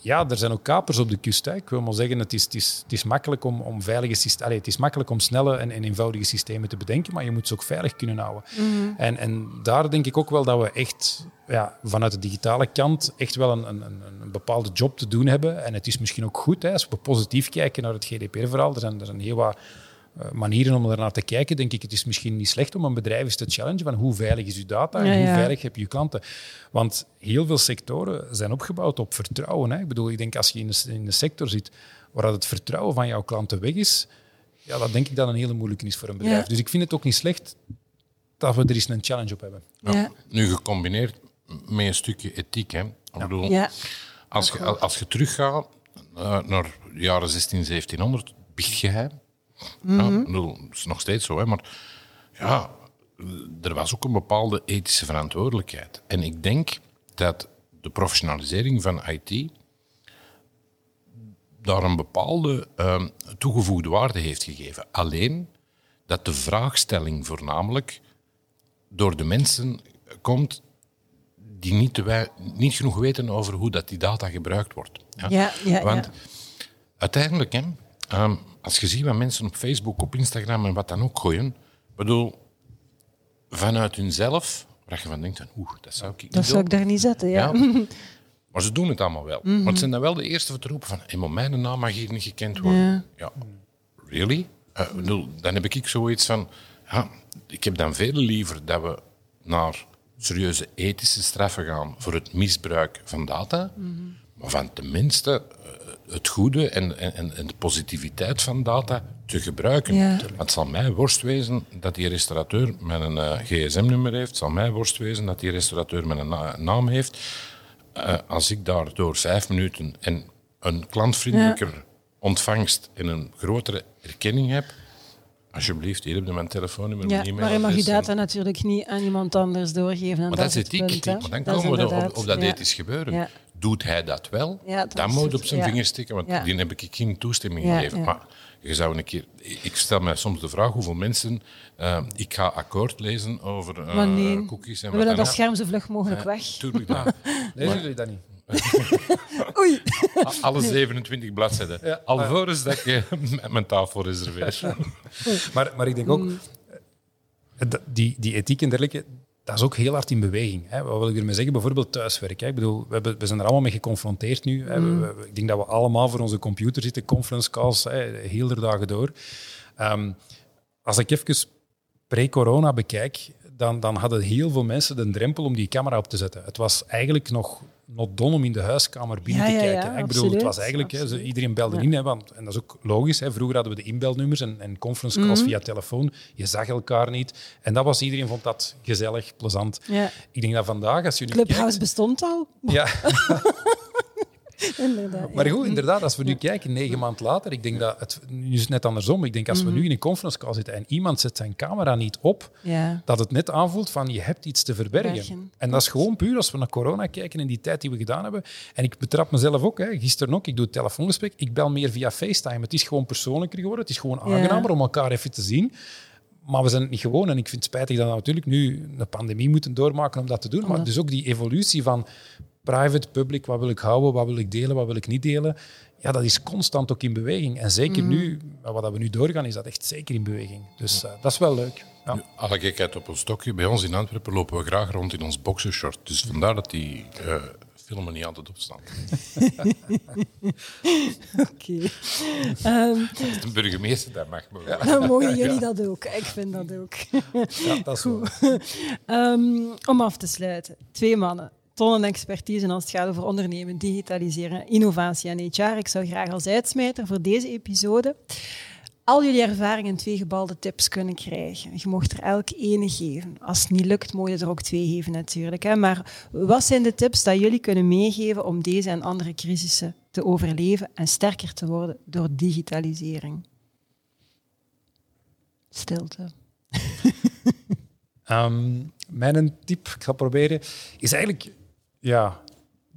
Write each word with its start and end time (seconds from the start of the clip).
ja, 0.00 0.28
er 0.28 0.36
zijn 0.36 0.52
ook 0.52 0.62
kapers 0.62 0.98
op 0.98 1.10
de 1.10 1.16
kust. 1.16 1.44
Hè. 1.44 1.54
Ik 1.54 1.68
wil 1.68 1.80
maar 1.80 1.94
zeggen, 1.94 2.18
het 2.18 2.32
is, 2.32 2.44
het 2.44 2.54
is, 2.54 2.80
het 2.82 2.92
is 2.92 3.04
makkelijk 3.04 3.44
om, 3.44 3.60
om 3.60 3.82
veilige 3.82 4.14
het 4.38 4.66
is 4.66 4.76
makkelijk 4.76 5.10
om 5.10 5.20
snelle 5.20 5.56
en, 5.56 5.70
en 5.70 5.84
eenvoudige 5.84 6.24
systemen 6.24 6.68
te 6.68 6.76
bedenken, 6.76 7.14
maar 7.14 7.24
je 7.24 7.30
moet 7.30 7.48
ze 7.48 7.54
ook 7.54 7.62
veilig 7.62 7.96
kunnen 7.96 8.18
houden. 8.18 8.42
En, 8.96 9.16
en 9.16 9.48
daar 9.62 9.90
denk 9.90 10.06
ik 10.06 10.16
ook 10.16 10.30
wel 10.30 10.44
dat 10.44 10.60
we 10.60 10.70
echt 10.72 11.26
ja, 11.46 11.78
vanuit 11.82 12.12
de 12.12 12.18
digitale 12.18 12.66
kant 12.66 13.12
echt 13.16 13.34
wel 13.34 13.52
een, 13.52 13.68
een, 13.68 13.82
een, 13.82 14.02
een 14.20 14.30
bepaalde 14.30 14.70
job 14.72 14.98
te 14.98 15.08
doen 15.08 15.26
hebben. 15.26 15.64
En 15.64 15.74
het 15.74 15.86
is 15.86 15.98
misschien 15.98 16.24
ook 16.24 16.38
goed, 16.38 16.62
hè, 16.62 16.72
als 16.72 16.88
we 16.88 16.96
positief 16.96 17.48
kijken 17.48 17.82
naar 17.82 17.92
het 17.92 18.04
GDPR-verhaal, 18.04 18.74
er 18.74 18.80
zijn, 18.80 19.00
er 19.00 19.06
zijn 19.06 19.20
heel 19.20 19.36
wat 19.36 19.58
eh, 20.18 20.30
manieren 20.30 20.74
om 20.74 20.90
er 20.90 20.98
naar 20.98 21.10
te 21.10 21.22
kijken, 21.22 21.56
denk 21.56 21.72
ik, 21.72 21.82
het 21.82 21.92
is 21.92 22.04
misschien 22.04 22.36
niet 22.36 22.48
slecht 22.48 22.74
om 22.74 22.84
een 22.84 22.94
bedrijf 22.94 23.22
eens 23.24 23.36
te 23.36 23.44
challengen 23.48 23.84
van 23.84 23.94
hoe 23.94 24.14
veilig 24.14 24.46
is 24.46 24.56
uw 24.56 24.66
data 24.66 24.98
en 24.98 25.06
Ja, 25.06 25.16
hoe 25.16 25.34
veilig 25.34 25.62
heb 25.62 25.74
je 25.74 25.80
je 25.80 25.88
klanten. 25.88 26.20
Want 26.70 27.06
heel 27.18 27.46
veel 27.46 27.58
sectoren 27.58 28.36
zijn 28.36 28.52
opgebouwd 28.52 28.98
op 28.98 29.14
vertrouwen. 29.14 29.70
Hè. 29.70 29.80
Ik 29.80 29.88
bedoel, 29.88 30.10
ik 30.10 30.18
denk 30.18 30.36
als 30.36 30.50
je 30.50 30.58
in 30.58 30.66
de, 30.66 30.82
in 30.86 31.04
de 31.04 31.10
sector 31.10 31.48
zit 31.48 31.70
waar 32.16 32.24
dat 32.24 32.34
het 32.34 32.46
vertrouwen 32.46 32.94
van 32.94 33.06
jouw 33.06 33.22
klanten 33.22 33.60
weg 33.60 33.74
is, 33.74 34.06
ja, 34.62 34.78
dat 34.78 34.92
denk 34.92 35.08
ik 35.08 35.16
dat 35.16 35.28
een 35.28 35.34
hele 35.34 35.52
moeilijke 35.52 35.86
is 35.86 35.96
voor 35.96 36.08
een 36.08 36.16
bedrijf. 36.16 36.42
Ja. 36.42 36.48
Dus 36.48 36.58
ik 36.58 36.68
vind 36.68 36.82
het 36.82 36.94
ook 36.94 37.04
niet 37.04 37.14
slecht 37.14 37.56
dat 38.38 38.54
we 38.54 38.62
er 38.62 38.70
eens 38.74 38.88
een 38.88 39.04
challenge 39.04 39.32
op 39.34 39.40
hebben. 39.40 39.62
Ja. 39.80 40.10
Nu 40.28 40.48
gecombineerd 40.48 41.14
met 41.46 41.86
een 41.86 41.94
stukje 41.94 42.34
ethiek. 42.34 42.70
Hè. 42.70 42.80
Ik 42.82 42.94
bedoel, 43.12 43.50
Ja. 43.50 43.70
als, 44.28 44.48
je, 44.48 44.58
als 44.58 44.98
je 44.98 45.06
teruggaat 45.06 45.66
eh, 46.16 46.42
naar 46.42 46.74
de 46.94 47.00
jaren 47.00 47.28
16, 47.28 47.64
1700, 47.64 48.34
biechtgeheim. 48.54 49.10
ja, 49.82 50.08
ik 50.08 50.24
bedoel, 50.26 50.56
dat 50.68 50.76
is 50.76 50.84
nog 50.86 51.00
steeds 51.00 51.24
zo, 51.26 51.38
hè, 51.38 51.46
maar 51.46 51.78
ja, 52.38 52.70
er 53.62 53.74
was 53.74 53.94
ook 53.94 54.04
een 54.04 54.12
bepaalde 54.12 54.62
ethische 54.64 55.04
verantwoordelijkheid. 55.04 56.02
En 56.06 56.22
ik 56.22 56.42
denk 56.42 56.78
dat 57.14 57.48
de 57.80 57.90
professionalisering 57.90 58.82
van 58.82 59.02
IT 59.08 59.50
daar 61.66 61.82
een 61.82 61.96
bepaalde 61.96 62.68
ehm, 62.76 63.08
toegevoegde 63.38 63.88
waarde 63.88 64.18
heeft 64.18 64.42
gegeven. 64.42 64.86
Alleen 64.90 65.48
dat 66.06 66.24
de 66.24 66.32
vraagstelling 66.32 67.26
voornamelijk 67.26 68.00
door 68.88 69.16
de 69.16 69.24
mensen 69.24 69.80
komt 70.20 70.62
die 71.58 71.74
niet, 71.74 71.94
te 71.94 72.30
niet 72.54 72.74
genoeg 72.74 72.98
weten 72.98 73.30
over 73.30 73.54
hoe 73.54 73.70
dat 73.70 73.88
die 73.88 73.98
data 73.98 74.28
gebruikt 74.28 74.74
wordt. 74.74 74.98
Ja, 75.28 75.52
ja, 75.64 75.82
Want 75.82 76.04
ja. 76.04 76.12
uiteindelijk, 76.96 77.52
hè, 77.52 77.62
ehm, 78.08 78.34
als 78.60 78.78
je 78.78 78.86
ziet 78.86 79.04
wat 79.04 79.16
mensen 79.16 79.46
op 79.46 79.54
Facebook, 79.56 80.02
op 80.02 80.14
Instagram 80.14 80.66
en 80.66 80.74
wat 80.74 80.88
dan 80.88 81.02
ook 81.02 81.18
gooien, 81.18 81.56
bedoel, 81.96 82.34
vanuit 83.50 83.96
hunzelf, 83.96 84.66
waar 84.86 85.00
je 85.02 85.08
van 85.08 85.20
denkt, 85.20 85.42
oeh, 85.56 85.70
dat 85.80 85.94
zou 85.94 86.12
ik 86.12 86.22
niet 86.22 86.32
Dat 86.32 86.42
doen. 86.42 86.50
zou 86.50 86.64
ik 86.64 86.70
daar 86.70 86.84
niet 86.84 87.00
zetten, 87.00 87.28
ja. 87.28 87.52
Maar 88.56 88.64
ze 88.64 88.72
doen 88.72 88.88
het 88.88 89.00
allemaal 89.00 89.24
wel. 89.24 89.40
Mhm. 89.42 89.56
Maar 89.58 89.66
het 89.66 89.78
zijn 89.78 89.90
dan 89.90 90.00
wel 90.00 90.14
de 90.14 90.22
eerste 90.28 90.58
te 90.58 90.68
roepen 90.68 90.88
van, 90.88 91.00
hey, 91.06 91.18
maar 91.18 91.30
mijn 91.30 91.60
naam 91.60 91.80
mag 91.80 91.92
hier 91.92 92.12
niet 92.12 92.22
gekend 92.22 92.58
worden. 92.58 92.80
Ja. 92.82 93.04
Ja, 93.16 93.32
really? 94.08 94.46
Eh, 94.72 94.86
dan 95.40 95.54
heb 95.54 95.64
ik 95.64 95.86
zoiets 95.88 96.26
van, 96.26 96.48
ja, 96.90 97.08
ik 97.46 97.64
heb 97.64 97.76
dan 97.76 97.94
veel 97.94 98.12
liever 98.12 98.64
dat 98.64 98.82
we 98.82 98.98
naar 99.42 99.84
serieuze 100.18 100.66
ethische 100.74 101.22
straffen 101.22 101.64
gaan 101.64 101.94
voor 101.98 102.12
het 102.14 102.32
misbruik 102.32 103.00
van 103.04 103.24
data, 103.24 103.70
Mhm. 103.76 103.90
maar 104.34 104.50
van 104.50 104.72
tenminste 104.72 105.42
eh, 105.64 106.12
het 106.14 106.28
goede 106.28 106.68
en, 106.68 106.98
en, 106.98 107.36
en 107.36 107.46
de 107.46 107.54
positiviteit 107.58 108.42
van 108.42 108.62
data 108.62 109.04
te 109.26 109.40
gebruiken. 109.40 109.94
Ja. 109.94 110.08
Want 110.16 110.38
Het 110.38 110.50
zal 110.50 110.64
mij 110.66 110.92
worst 110.92 111.22
wezen 111.22 111.64
dat 111.80 111.94
die 111.94 112.08
restaurateur 112.08 112.74
met 112.80 113.00
een 113.00 113.18
eh, 113.18 113.38
gsm-nummer 113.38 114.12
heeft. 114.12 114.28
Het 114.28 114.36
zal 114.36 114.50
mij 114.50 114.70
worst 114.70 114.96
wezen 114.98 115.26
dat 115.26 115.40
die 115.40 115.50
restaurateur 115.50 116.06
met 116.06 116.18
een 116.18 116.28
na- 116.28 116.56
naam 116.58 116.88
heeft. 116.88 117.18
Eh, 117.96 118.14
als 118.26 118.50
ik 118.50 118.64
daar 118.64 118.94
door 118.94 119.16
vijf 119.16 119.48
minuten 119.48 119.94
en 120.00 120.24
een 120.60 120.86
klantvriendelijker 120.88 121.84
ontvangst 122.18 122.90
en 122.94 123.06
een 123.06 123.32
grotere 123.36 123.82
erkenning 124.00 124.50
heb, 124.50 124.64
alsjeblieft, 125.50 126.04
hier 126.04 126.14
heb 126.14 126.26
je 126.26 126.32
mijn 126.32 126.48
telefoonnummer, 126.48 127.08
Ja, 127.08 127.32
maar 127.34 127.52
je 127.52 127.58
mag 127.58 127.74
je 127.74 127.84
data 127.84 128.14
natuurlijk 128.14 128.62
niet 128.62 128.86
aan 128.86 129.02
iemand 129.02 129.34
anders 129.34 129.72
doorgeven. 129.72 130.22
En 130.22 130.28
Maar 130.28 130.38
dat 130.38 130.46
is 130.48 130.54
het 130.54 130.72
ethiek. 130.72 131.00
punt. 131.00 131.20
Maar 131.20 131.30
dan 131.30 131.42
Dat 131.54 131.54
komen 131.62 131.78
we 131.88 132.14
op 132.14 132.26
dat 132.26 132.42
ja. 132.42 132.46
ethisch 132.48 132.74
gebeuren. 132.74 133.28
Doet 133.58 133.82
hij 133.82 134.04
dat 134.04 134.28
wel? 134.28 134.60
Ja, 134.66 134.76
dat 134.80 134.92
dan 134.96 135.10
moet 135.10 135.24
het. 135.32 135.34
op 135.34 135.44
zijn 135.44 135.60
Ja. 135.60 135.66
vingers 135.66 135.88
stikken, 135.88 136.14
want 136.14 136.28
Ja. 136.28 136.42
die 136.42 136.54
heb 136.56 136.70
ik 136.72 136.88
geen 136.90 137.18
toestemming 137.18 137.66
Ja, 137.66 137.76
gegeven. 137.76 137.98
ja. 137.98 138.04
Maar 138.04 138.20
je 138.60 138.74
zou 138.74 138.96
een 138.96 139.04
keer... 139.04 139.24
Ik 139.62 139.76
stel 139.76 140.00
mij 140.00 140.16
soms 140.16 140.40
de 140.40 140.48
vraag 140.48 140.72
hoeveel 140.72 140.94
mensen... 140.94 141.42
eh, 141.76 142.02
ik 142.16 142.34
ga 142.34 142.46
akkoord 142.46 143.00
lezen 143.00 143.40
over 143.40 143.80
eh, 143.88 143.94
Maar 143.94 144.06
nee, 144.08 144.44
cookies 144.44 144.82
en 144.82 144.90
we 144.90 144.96
wat 144.96 145.06
willen 145.06 145.24
dat 145.24 145.32
scherm 145.32 145.54
zo 145.54 145.64
vlug 145.64 145.88
mogelijk 145.88 146.22
weg. 146.22 146.42
Tuurlijk, 146.42 146.86
dat. 146.86 147.14
Lezen 147.54 147.80
jullie 147.80 147.94
dat 147.94 148.08
niet? 148.08 148.18
Oei. 149.58 149.82
Alle 150.40 150.60
27 150.62 151.32
bladzijden. 151.32 151.78
Ja. 151.82 152.00
Alvorens 152.04 152.62
dat 152.62 152.72
ik 152.72 152.86
eh, 152.86 153.02
met 153.20 153.48
mijn 153.50 153.66
tafel 153.66 154.02
reserveer. 154.04 154.60
Maar, 155.54 155.72
maar 155.76 155.86
ik 155.86 155.94
denk 155.94 156.10
ook, 156.10 156.30
eh, 156.30 157.68
dat- 157.68 157.80
die, 157.86 158.14
die 158.18 158.34
ethiek 158.34 158.62
en 158.62 158.68
dergelijke, 158.68 159.04
dat 159.46 159.54
is 159.56 159.62
ook 159.62 159.76
heel 159.76 159.92
hard 159.92 160.10
in 160.10 160.20
beweging. 160.20 160.62
Hè. 160.66 160.82
Wat 160.82 160.98
wil 160.98 161.08
ik 161.08 161.16
ermee 161.16 161.34
zeggen? 161.34 161.52
Bijvoorbeeld 161.52 161.92
thuiswerk. 161.92 162.40
Hè. 162.40 162.46
Ik 162.46 162.54
bedoel, 162.54 162.84
we, 162.88 162.94
hebben, 162.94 163.18
we 163.18 163.26
zijn 163.26 163.38
er 163.38 163.44
allemaal 163.44 163.62
mee 163.62 163.72
geconfronteerd 163.72 164.44
nu. 164.44 164.66
Hè. 164.68 164.80
We- 164.80 165.14
we- 165.14 165.26
ik 165.26 165.34
denk 165.34 165.48
dat 165.48 165.58
we 165.58 165.64
allemaal 165.64 166.08
voor 166.08 166.20
onze 166.20 166.38
computer 166.38 166.82
zitten, 166.82 167.04
conference 167.04 167.50
calls, 167.50 167.84
hè, 167.84 167.98
heel 168.16 168.48
de 168.48 168.60
dagen 168.60 168.86
door. 168.86 169.12
Ehm, 169.76 170.12
als 170.82 170.98
ik 170.98 171.10
even 171.10 171.48
pre-corona 172.06 172.72
bekijk, 172.72 173.30
dan, 173.56 173.80
dan 173.80 173.96
hadden 173.96 174.20
heel 174.20 174.50
veel 174.50 174.64
mensen 174.64 174.96
de 174.96 175.10
drempel 175.10 175.44
om 175.44 175.54
die 175.54 175.68
camera 175.68 175.98
op 175.98 176.06
te 176.08 176.16
zetten. 176.16 176.44
Het 176.44 176.56
was 176.56 176.86
eigenlijk 176.86 177.30
nog 177.30 177.62
not 177.86 178.16
done 178.16 178.34
om 178.34 178.44
in 178.44 178.52
de 178.52 178.60
huiskamer 178.60 179.22
binnen 179.22 179.44
Ja, 179.52 179.58
te 179.58 179.64
kijken. 179.64 179.92
ja, 179.92 179.98
ik 179.98 180.06
bedoel, 180.06 180.30
het 180.30 180.42
was 180.42 180.58
eigenlijk, 180.58 180.90
hè, 180.92 181.20
iedereen 181.20 181.54
belde 181.54 181.82
in, 181.82 181.92
hè, 181.92 182.02
want, 182.02 182.30
en 182.30 182.44
dat 182.44 182.52
is 182.54 182.60
ook 182.60 182.78
logisch. 182.82 183.20
Hè. 183.20 183.32
Vroeger 183.32 183.54
hadden 183.56 183.74
we 183.76 183.82
de 183.82 183.88
inbelnummers 183.88 184.40
en, 184.40 184.56
en 184.60 184.78
conference 184.78 185.20
calls 185.20 185.38
Mhm. 185.40 185.48
via 185.48 185.58
telefoon. 185.58 186.12
Je 186.34 186.46
zag 186.46 186.68
elkaar 186.68 187.10
niet. 187.10 187.56
En 187.62 187.74
dat 187.74 187.84
was, 187.84 188.02
iedereen 188.02 188.28
vond 188.28 188.42
dat 188.42 188.76
gezellig, 188.82 189.36
plezant. 189.36 189.80
Ja. 189.86 190.10
Ik 190.30 190.40
denk 190.40 190.54
dat 190.54 190.64
vandaag, 190.64 191.04
als 191.04 191.18
je 191.18 191.24
nu 191.24 191.32
Clubhouse 191.32 191.62
kijkt... 191.64 191.78
bestond 191.78 192.22
al. 192.22 192.48
Ja, 192.62 192.86
Inderdaad. 194.78 195.32
maar 195.34 195.46
goed, 195.46 195.66
inderdaad, 195.66 196.02
als 196.02 196.16
we 196.16 196.24
nu 196.24 196.34
kijken, 196.34 196.72
negen 196.72 196.98
maanden 196.98 197.24
later, 197.24 197.52
ik 197.52 197.62
denk 197.62 197.78
dat 197.78 198.00
het, 198.00 198.20
nu 198.28 198.52
is 198.52 198.60
het 198.60 198.68
net 198.68 198.84
andersom. 198.84 199.24
Ik 199.24 199.32
denk 199.32 199.48
als 199.48 199.62
Mhm. 199.62 199.72
we 199.72 199.78
nu 199.78 199.84
in 199.84 199.90
een 199.90 199.98
conference 199.98 200.38
call 200.38 200.54
zitten 200.54 200.74
en 200.74 200.84
iemand 200.88 201.20
zet 201.20 201.36
zijn 201.36 201.56
camera 201.56 201.94
niet 201.94 202.18
op, 202.20 202.50
Ja. 202.62 203.02
dat 203.04 203.18
het 203.18 203.30
net 203.30 203.50
aanvoelt 203.50 203.90
van 203.90 204.06
je 204.06 204.20
hebt 204.20 204.44
iets 204.44 204.62
te 204.62 204.74
verbergen. 204.74 205.50
En 205.58 205.70
dat 205.70 205.80
is 205.80 205.88
gewoon 205.88 206.16
puur 206.16 206.36
als 206.36 206.50
we 206.50 206.58
naar 206.58 206.68
corona 206.68 207.06
kijken 207.06 207.40
in 207.40 207.46
die 207.46 207.60
tijd 207.60 207.80
die 207.80 207.90
we 207.90 207.96
gedaan 207.96 208.22
hebben. 208.22 208.42
En 208.74 208.84
ik 208.84 208.98
betrap 208.98 209.30
mezelf 209.30 209.62
ook, 209.62 209.78
hè, 209.78 209.98
gisteren 209.98 210.34
ook, 210.34 210.46
ik 210.46 210.56
doe 210.56 210.64
het 210.64 210.72
telefoongesprek, 210.74 211.32
ik 211.36 211.54
bel 211.54 211.70
meer 211.70 211.90
via 211.90 212.10
FaceTime. 212.10 212.60
Het 212.60 212.72
is 212.72 212.82
gewoon 212.82 213.06
persoonlijker 213.06 213.58
geworden, 213.58 213.84
het 213.84 213.90
is 213.94 213.98
gewoon 214.00 214.20
aangenamer 214.20 214.70
om 214.70 214.80
elkaar 214.80 215.10
even 215.10 215.30
te 215.30 215.42
zien. 215.42 215.72
Maar 216.46 216.62
we 216.62 216.68
zijn 216.68 216.82
het 216.82 216.90
niet 216.90 217.00
gewoon 217.00 217.28
en 217.30 217.38
ik 217.38 217.48
vind 217.48 217.64
het 217.64 217.72
spijtig 217.72 217.96
dat 217.96 218.08
we 218.08 218.14
natuurlijk 218.14 218.46
nu 218.46 218.88
een 218.98 219.08
pandemie 219.08 219.48
moeten 219.50 219.74
doormaken 219.74 220.20
om 220.20 220.26
dat 220.26 220.40
te 220.42 220.48
doen. 220.48 220.64
Maar 220.66 220.84
dus 220.84 220.98
ook 220.98 221.08
die 221.08 221.24
evolutie 221.26 221.82
van 221.82 222.06
private, 222.66 223.08
public, 223.12 223.46
wat 223.46 223.58
wil 223.58 223.68
ik 223.68 223.78
houden, 223.78 224.12
wat 224.12 224.26
wil 224.26 224.36
ik 224.36 224.50
delen, 224.50 224.76
wat 224.76 224.86
wil 224.86 224.96
ik 224.96 225.06
niet 225.06 225.22
delen. 225.22 225.56
Ja, 226.00 226.12
dat 226.12 226.22
is 226.24 226.42
constant 226.42 226.92
ook 226.92 227.02
in 227.02 227.12
beweging. 227.12 227.60
En 227.60 227.70
zeker 227.70 228.02
Mhm. 228.02 228.12
nu, 228.12 228.38
wat 228.62 228.92
we 228.92 228.98
nu 228.98 229.10
doorgaan, 229.10 229.44
is 229.44 229.54
dat 229.54 229.66
echt 229.66 229.84
zeker 229.84 230.14
in 230.14 230.22
beweging. 230.22 230.62
Dus 230.76 231.04
eh, 231.04 231.10
dat 231.22 231.32
is 231.32 231.38
wel 231.38 231.54
leuk. 231.54 231.84
Ja. 232.04 232.14
Nu, 232.14 232.20
Alle 232.36 232.58
gekheid 232.60 232.96
op 232.96 233.08
een 233.08 233.16
stokje. 233.16 233.54
Bij 233.54 233.64
ons 233.64 233.82
in 233.82 233.94
Antwerpen 233.94 234.32
lopen 234.32 234.58
we 234.58 234.64
graag 234.64 234.90
rond 234.90 235.12
in 235.12 235.22
ons 235.22 235.42
boxershort. 235.42 235.98
Dus 236.02 236.20
vandaar 236.20 236.54
dat 236.54 236.70
die 236.70 237.04
eh, 237.26 237.42
filmen 237.74 238.12
niet 238.12 238.24
altijd 238.24 238.48
opstaan. 238.48 238.80
Oké. 241.38 241.88
Ehm, 242.62 243.00
Als 243.28 243.40
de 243.40 243.50
burgemeester 243.52 244.12
dat 244.12 244.28
mag. 244.28 244.42
Maar 244.50 244.86
dan 244.86 245.06
mogen 245.06 245.36
jullie 245.36 245.60
dat 245.60 245.86
ook. 245.86 246.04
Ik 246.04 246.24
vind 246.24 246.52
dat 246.52 246.72
ook. 246.72 246.94
Ja, 247.64 247.76
dat 247.82 247.96
is 247.96 248.00
zo. 248.02 248.22
Ehm, 249.06 249.56
om 249.88 250.00
af 250.00 250.16
te 250.16 250.26
sluiten. 250.26 250.76
Twee 250.92 251.16
mannen. 251.16 251.52
Tonnen 251.76 252.04
expertise 252.04 252.68
als 252.68 252.82
het 252.82 252.92
gaat 252.92 253.08
over 253.08 253.24
ondernemen, 253.24 253.78
digitaliseren, 253.78 254.68
innovatie 254.68 255.30
en 255.30 255.38
HR. 255.38 255.76
Ik 255.78 255.88
zou 255.88 256.06
graag 256.06 256.30
als 256.30 256.46
uitsmijter 256.46 257.06
voor 257.06 257.22
deze 257.22 257.48
episode 257.48 258.16
al 259.04 259.24
jullie 259.24 259.42
ervaringen 259.42 259.90
en 259.90 259.96
twee 259.96 260.16
gebalde 260.16 260.58
tips 260.58 260.88
kunnen 260.88 261.14
krijgen. 261.14 261.70
Je 261.74 261.88
mocht 261.88 262.12
er 262.12 262.20
elk 262.20 262.50
ene 262.50 262.88
geven. 262.88 263.36
Als 263.40 263.60
het 263.60 263.70
niet 263.70 263.84
lukt, 263.84 264.12
mogen 264.12 264.32
je 264.32 264.38
er 264.38 264.48
ook 264.48 264.62
twee 264.62 264.86
geven 264.86 265.12
natuurlijk. 265.12 265.62
Hè. 265.62 265.76
Maar 265.76 266.28
wat 266.30 266.64
zijn 266.64 266.82
de 266.82 266.94
tips 266.94 267.24
dat 267.24 267.38
jullie 267.38 267.58
kunnen 267.58 267.88
meegeven 267.88 268.44
om 268.44 268.62
deze 268.62 268.90
en 268.90 269.02
andere 269.02 269.34
crisissen 269.34 269.94
te 270.10 270.24
overleven 270.24 270.90
en 270.94 271.08
sterker 271.08 271.54
te 271.54 271.66
worden 271.66 271.96
door 272.04 272.28
digitalisering? 272.30 273.46
Stilte. 275.70 276.28
Ehm, 278.24 278.82
mijn 279.08 279.56
tip, 279.64 279.88
ik 279.88 280.02
ga 280.02 280.12
proberen, 280.12 280.60
is 280.98 281.12
eigenlijk, 281.12 281.52
ja, 282.06 282.40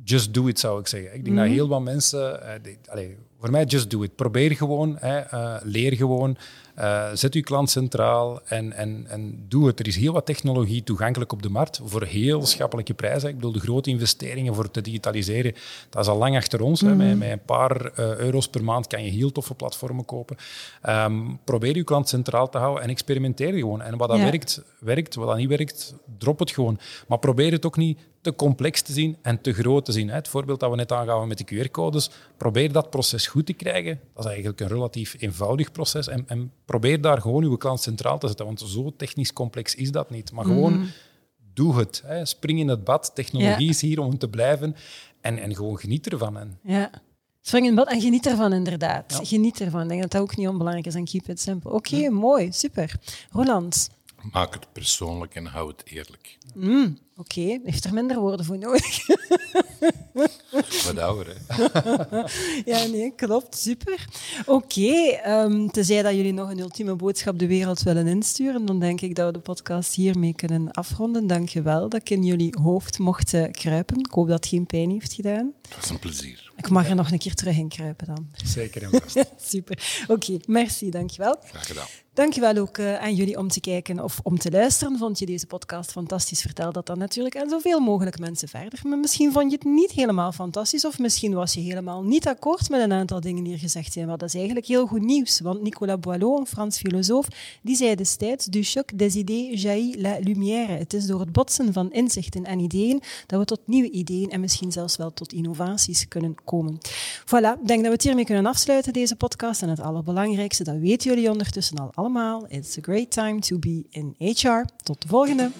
just 0.03 0.33
do 0.33 0.47
it 0.47 0.59
zou 0.59 0.79
ik 0.79 0.87
zeggen. 0.87 1.13
Ik 1.13 1.25
denk 1.25 1.37
dat 1.37 1.45
heel 1.45 1.67
wat 1.67 1.81
mensen, 1.81 2.41
eh, 2.47 2.59
die- 2.63 2.77
allee, 2.87 3.17
voor 3.39 3.51
mij 3.51 3.63
just 3.65 3.89
do 3.89 4.01
it. 4.03 4.15
Probeer 4.15 4.51
gewoon, 4.55 4.97
hè, 4.99 5.17
eh, 5.17 5.55
leer 5.63 5.95
gewoon, 5.95 6.37
eh, 6.75 7.05
zet 7.13 7.33
uw 7.33 7.41
klant 7.41 7.69
centraal 7.69 8.41
en, 8.45 8.73
en, 8.73 9.05
en 9.07 9.45
doe 9.47 9.67
het. 9.67 9.79
Er 9.79 9.87
is 9.87 9.95
heel 9.95 10.13
wat 10.13 10.25
technologie 10.25 10.83
toegankelijk 10.83 11.31
op 11.31 11.41
de 11.41 11.49
markt 11.49 11.79
voor 11.83 12.03
heel 12.03 12.45
schappelijke 12.45 12.93
prijzen. 12.93 13.29
Ik 13.29 13.35
bedoel, 13.35 13.51
de 13.51 13.59
grote 13.59 13.89
investeringen 13.89 14.55
voor 14.55 14.71
te 14.71 14.81
digitaliseren, 14.81 15.53
dat 15.89 16.01
is 16.03 16.07
al 16.09 16.17
lang 16.17 16.35
achter 16.35 16.61
ons. 16.61 16.81
hè. 16.81 16.95
Met, 16.95 17.17
met 17.17 17.31
een 17.31 17.43
paar 17.45 17.85
eh, 17.85 18.15
euro's 18.17 18.47
per 18.47 18.63
maand 18.63 18.87
kan 18.87 19.03
je 19.03 19.09
heel 19.11 19.31
toffe 19.31 19.53
platformen 19.53 20.05
kopen. 20.05 20.35
Ehm, 20.81 21.21
probeer 21.43 21.75
uw 21.75 21.83
klant 21.83 22.09
centraal 22.09 22.49
te 22.49 22.57
houden 22.57 22.83
en 22.83 22.89
experimenteer 22.89 23.53
gewoon. 23.53 23.81
En 23.81 23.97
wat 23.97 24.09
dat 24.09 24.17
Ja. 24.17 24.23
werkt, 24.23 24.61
werkt. 24.79 25.15
Wat 25.15 25.27
dat 25.27 25.37
niet 25.37 25.49
werkt, 25.49 25.93
drop 26.17 26.39
het 26.39 26.51
gewoon. 26.51 26.79
Maar 27.07 27.19
probeer 27.19 27.51
het 27.51 27.65
ook 27.65 27.77
niet 27.77 27.99
te 28.21 28.35
complex 28.35 28.81
te 28.81 28.91
zien 28.93 29.17
en 29.21 29.41
te 29.41 29.53
groot 29.53 29.85
te 29.85 29.91
zien. 29.91 30.07
hè. 30.09 30.15
Het 30.15 30.27
voorbeeld 30.27 30.59
dat 30.59 30.69
we 30.69 30.75
net 30.75 30.91
aangaven 30.91 31.27
met 31.27 31.37
de 31.37 31.43
QR-codes, 31.65 32.09
probeer 32.37 32.71
dat 32.71 32.89
proces 32.89 33.27
goed 33.29 33.45
te 33.45 33.53
krijgen. 33.53 33.99
Dat 34.13 34.23
is 34.23 34.29
eigenlijk 34.31 34.59
een 34.59 34.67
relatief 34.67 35.15
eenvoudig 35.19 35.71
proces. 35.71 36.07
En, 36.07 36.23
en 36.27 36.51
probeer 36.65 37.01
daar 37.01 37.21
gewoon 37.21 37.43
uw 37.43 37.55
klant 37.57 37.81
centraal 37.81 38.19
te 38.19 38.27
zetten, 38.27 38.45
want 38.45 38.59
zo 38.59 38.93
technisch 38.97 39.33
complex 39.33 39.75
is 39.75 39.91
dat 39.91 40.09
niet. 40.09 40.31
Maar 40.31 40.45
gewoon 40.45 40.85
doe 41.53 41.77
het. 41.77 42.01
Hè. 42.05 42.25
Spring 42.25 42.59
in 42.59 42.67
het 42.67 42.83
bad. 42.83 43.11
Technologie 43.15 43.63
Ja. 43.65 43.69
is 43.69 43.81
hier 43.81 43.99
om 43.99 44.17
te 44.17 44.29
blijven. 44.29 44.75
En, 45.21 45.37
en 45.37 45.55
gewoon 45.55 45.77
geniet 45.79 46.11
ervan. 46.11 46.37
En 46.37 46.57
Ja. 46.63 46.89
Spring 47.41 47.65
in 47.65 47.75
bad 47.75 47.87
en 47.91 48.01
geniet 48.01 48.25
ervan, 48.25 48.53
inderdaad. 48.53 49.13
Ja. 49.19 49.25
Geniet 49.25 49.61
ervan. 49.61 49.81
Ik 49.81 49.87
denk 49.89 50.01
dat 50.01 50.11
dat 50.11 50.21
ook 50.21 50.35
niet 50.37 50.47
onbelangrijk 50.47 50.87
is 50.87 50.95
en 50.95 51.05
keep 51.05 51.27
it 51.27 51.39
simple. 51.39 51.71
Oké, 51.71 52.09
mooi, 52.09 52.51
super. 52.51 52.95
Roland, 53.31 53.89
Maak 54.31 54.53
het 54.53 54.67
persoonlijk 54.73 55.35
en 55.35 55.45
hou 55.45 55.67
het 55.69 55.81
eerlijk. 55.85 56.37
mm, 56.55 56.97
oké, 57.19 57.59
heeft 57.63 57.85
er 57.85 57.93
minder 57.93 58.19
woorden 58.19 58.45
voor 58.45 58.57
nodig. 58.57 59.07
Wat 60.85 60.99
ouder, 60.99 61.35
hè? 61.47 61.63
ja, 62.71 62.85
nee, 62.85 63.13
klopt, 63.15 63.57
super. 63.57 64.05
Oké, 64.45 64.91
ehm, 65.23 65.67
tenzij 65.67 66.01
dat 66.01 66.13
jullie 66.13 66.33
nog 66.33 66.49
een 66.49 66.59
ultieme 66.59 66.95
boodschap 66.95 67.39
de 67.39 67.47
wereld 67.47 67.81
willen 67.81 68.07
insturen, 68.07 68.65
dan 68.65 68.79
denk 68.79 69.01
ik 69.01 69.15
dat 69.15 69.25
we 69.25 69.33
de 69.33 69.39
podcast 69.39 69.95
hiermee 69.95 70.33
kunnen 70.33 70.71
afronden. 70.71 71.27
Dank 71.27 71.49
je 71.49 71.61
wel 71.61 71.89
dat 71.89 72.01
ik 72.01 72.09
in 72.09 72.23
jullie 72.23 72.55
hoofd 72.61 72.99
mocht 72.99 73.33
eh, 73.33 73.51
kruipen. 73.51 73.99
Ik 73.99 74.11
hoop 74.11 74.27
dat 74.27 74.35
het 74.35 74.47
geen 74.47 74.65
pijn 74.65 74.89
heeft 74.89 75.13
gedaan. 75.13 75.53
Het 75.61 75.75
was 75.75 75.89
een 75.89 75.99
plezier. 75.99 76.51
Ik 76.55 76.69
mag 76.69 76.89
er 76.89 76.95
nog 76.95 77.11
een 77.11 77.17
keer 77.17 77.33
terug 77.33 77.57
in 77.57 77.69
kruipen 77.69 78.07
dan. 78.07 78.29
zeker 78.45 78.83
en 78.83 78.89
vast. 78.89 79.31
Super. 79.51 80.03
Oké, 80.07 80.37
merci, 80.45 80.89
dankjewel. 80.89 81.35
Graag 81.43 81.67
gedaan. 81.67 81.87
Dankjewel 82.13 82.57
ook 82.57 82.77
eh, 82.77 82.95
aan 82.95 83.15
jullie 83.15 83.37
om 83.37 83.47
te 83.47 83.59
kijken 83.59 83.99
of 84.03 84.19
om 84.23 84.39
te 84.39 84.51
luisteren. 84.51 84.97
Vond 84.97 85.19
je 85.19 85.25
deze 85.25 85.45
podcast 85.45 85.91
fantastisch? 85.91 86.41
Vertel 86.41 86.71
dat 86.71 86.85
dan 86.85 87.01
natuurlijk 87.09 87.37
aan 87.37 87.49
zoveel 87.49 87.79
mogelijk 87.79 88.19
mensen 88.19 88.47
verder. 88.47 88.79
Maar 88.83 88.97
misschien 88.97 89.31
vond 89.31 89.51
je 89.51 89.57
het 89.57 89.65
niet 89.65 89.91
helemaal 89.91 90.31
fantastisch 90.31 90.85
of 90.85 90.99
misschien 90.99 91.33
was 91.33 91.53
je 91.53 91.59
helemaal 91.59 92.03
niet 92.03 92.27
akkoord 92.27 92.69
met 92.69 92.81
een 92.81 92.91
aantal 92.91 93.21
dingen 93.21 93.43
die 93.43 93.53
er 93.53 93.59
gezegd 93.59 93.93
zijn. 93.93 94.07
Maar 94.07 94.17
dat 94.17 94.27
is 94.27 94.35
eigenlijk 94.35 94.65
heel 94.65 94.87
goed 94.87 95.01
nieuws, 95.01 95.39
want 95.39 95.61
Nicolas 95.61 95.99
Boileau, 95.99 96.39
een 96.39 96.45
Frans 96.45 96.77
filosoof, 96.77 97.27
die 97.61 97.75
zei 97.75 97.95
destijds 97.95 98.45
du 98.45 98.63
choc 98.63 98.97
des 98.97 99.15
idées 99.15 99.61
jaillit 99.61 100.01
la 100.01 100.17
lumière. 100.19 100.71
Het 100.71 100.93
is 100.93 101.05
door 101.05 101.19
het 101.19 101.31
botsen 101.31 101.73
van 101.73 101.91
inzichten 101.91 102.45
en 102.45 102.59
ideeën 102.59 103.01
dat 103.25 103.39
we 103.39 103.45
tot 103.45 103.59
nieuwe 103.65 103.91
ideeën 103.91 104.29
en 104.29 104.39
misschien 104.39 104.71
zelfs 104.71 104.97
wel 104.97 105.13
tot 105.13 105.33
innovaties 105.33 106.07
kunnen 106.07 106.35
komen. 106.43 106.77
Voilà, 107.25 107.59
ik 107.61 107.67
denk 107.67 107.79
dat 107.79 107.87
we 107.87 107.89
het 107.89 108.03
hiermee 108.03 108.25
kunnen 108.25 108.45
afsluiten, 108.45 108.93
deze 108.93 109.15
podcast. 109.15 109.61
En 109.61 109.69
het 109.69 109.79
allerbelangrijkste, 109.79 110.63
dat 110.63 110.77
weten 110.77 111.09
jullie 111.09 111.31
ondertussen 111.31 111.77
al 111.77 111.91
allemaal. 111.93 112.45
It's 112.49 112.77
a 112.77 112.81
great 112.81 113.11
time 113.11 113.39
to 113.39 113.57
be 113.59 113.83
in 113.89 114.15
HR. 114.17 114.65
Tot 114.83 115.01
de 115.01 115.07
volgende. 115.07 115.51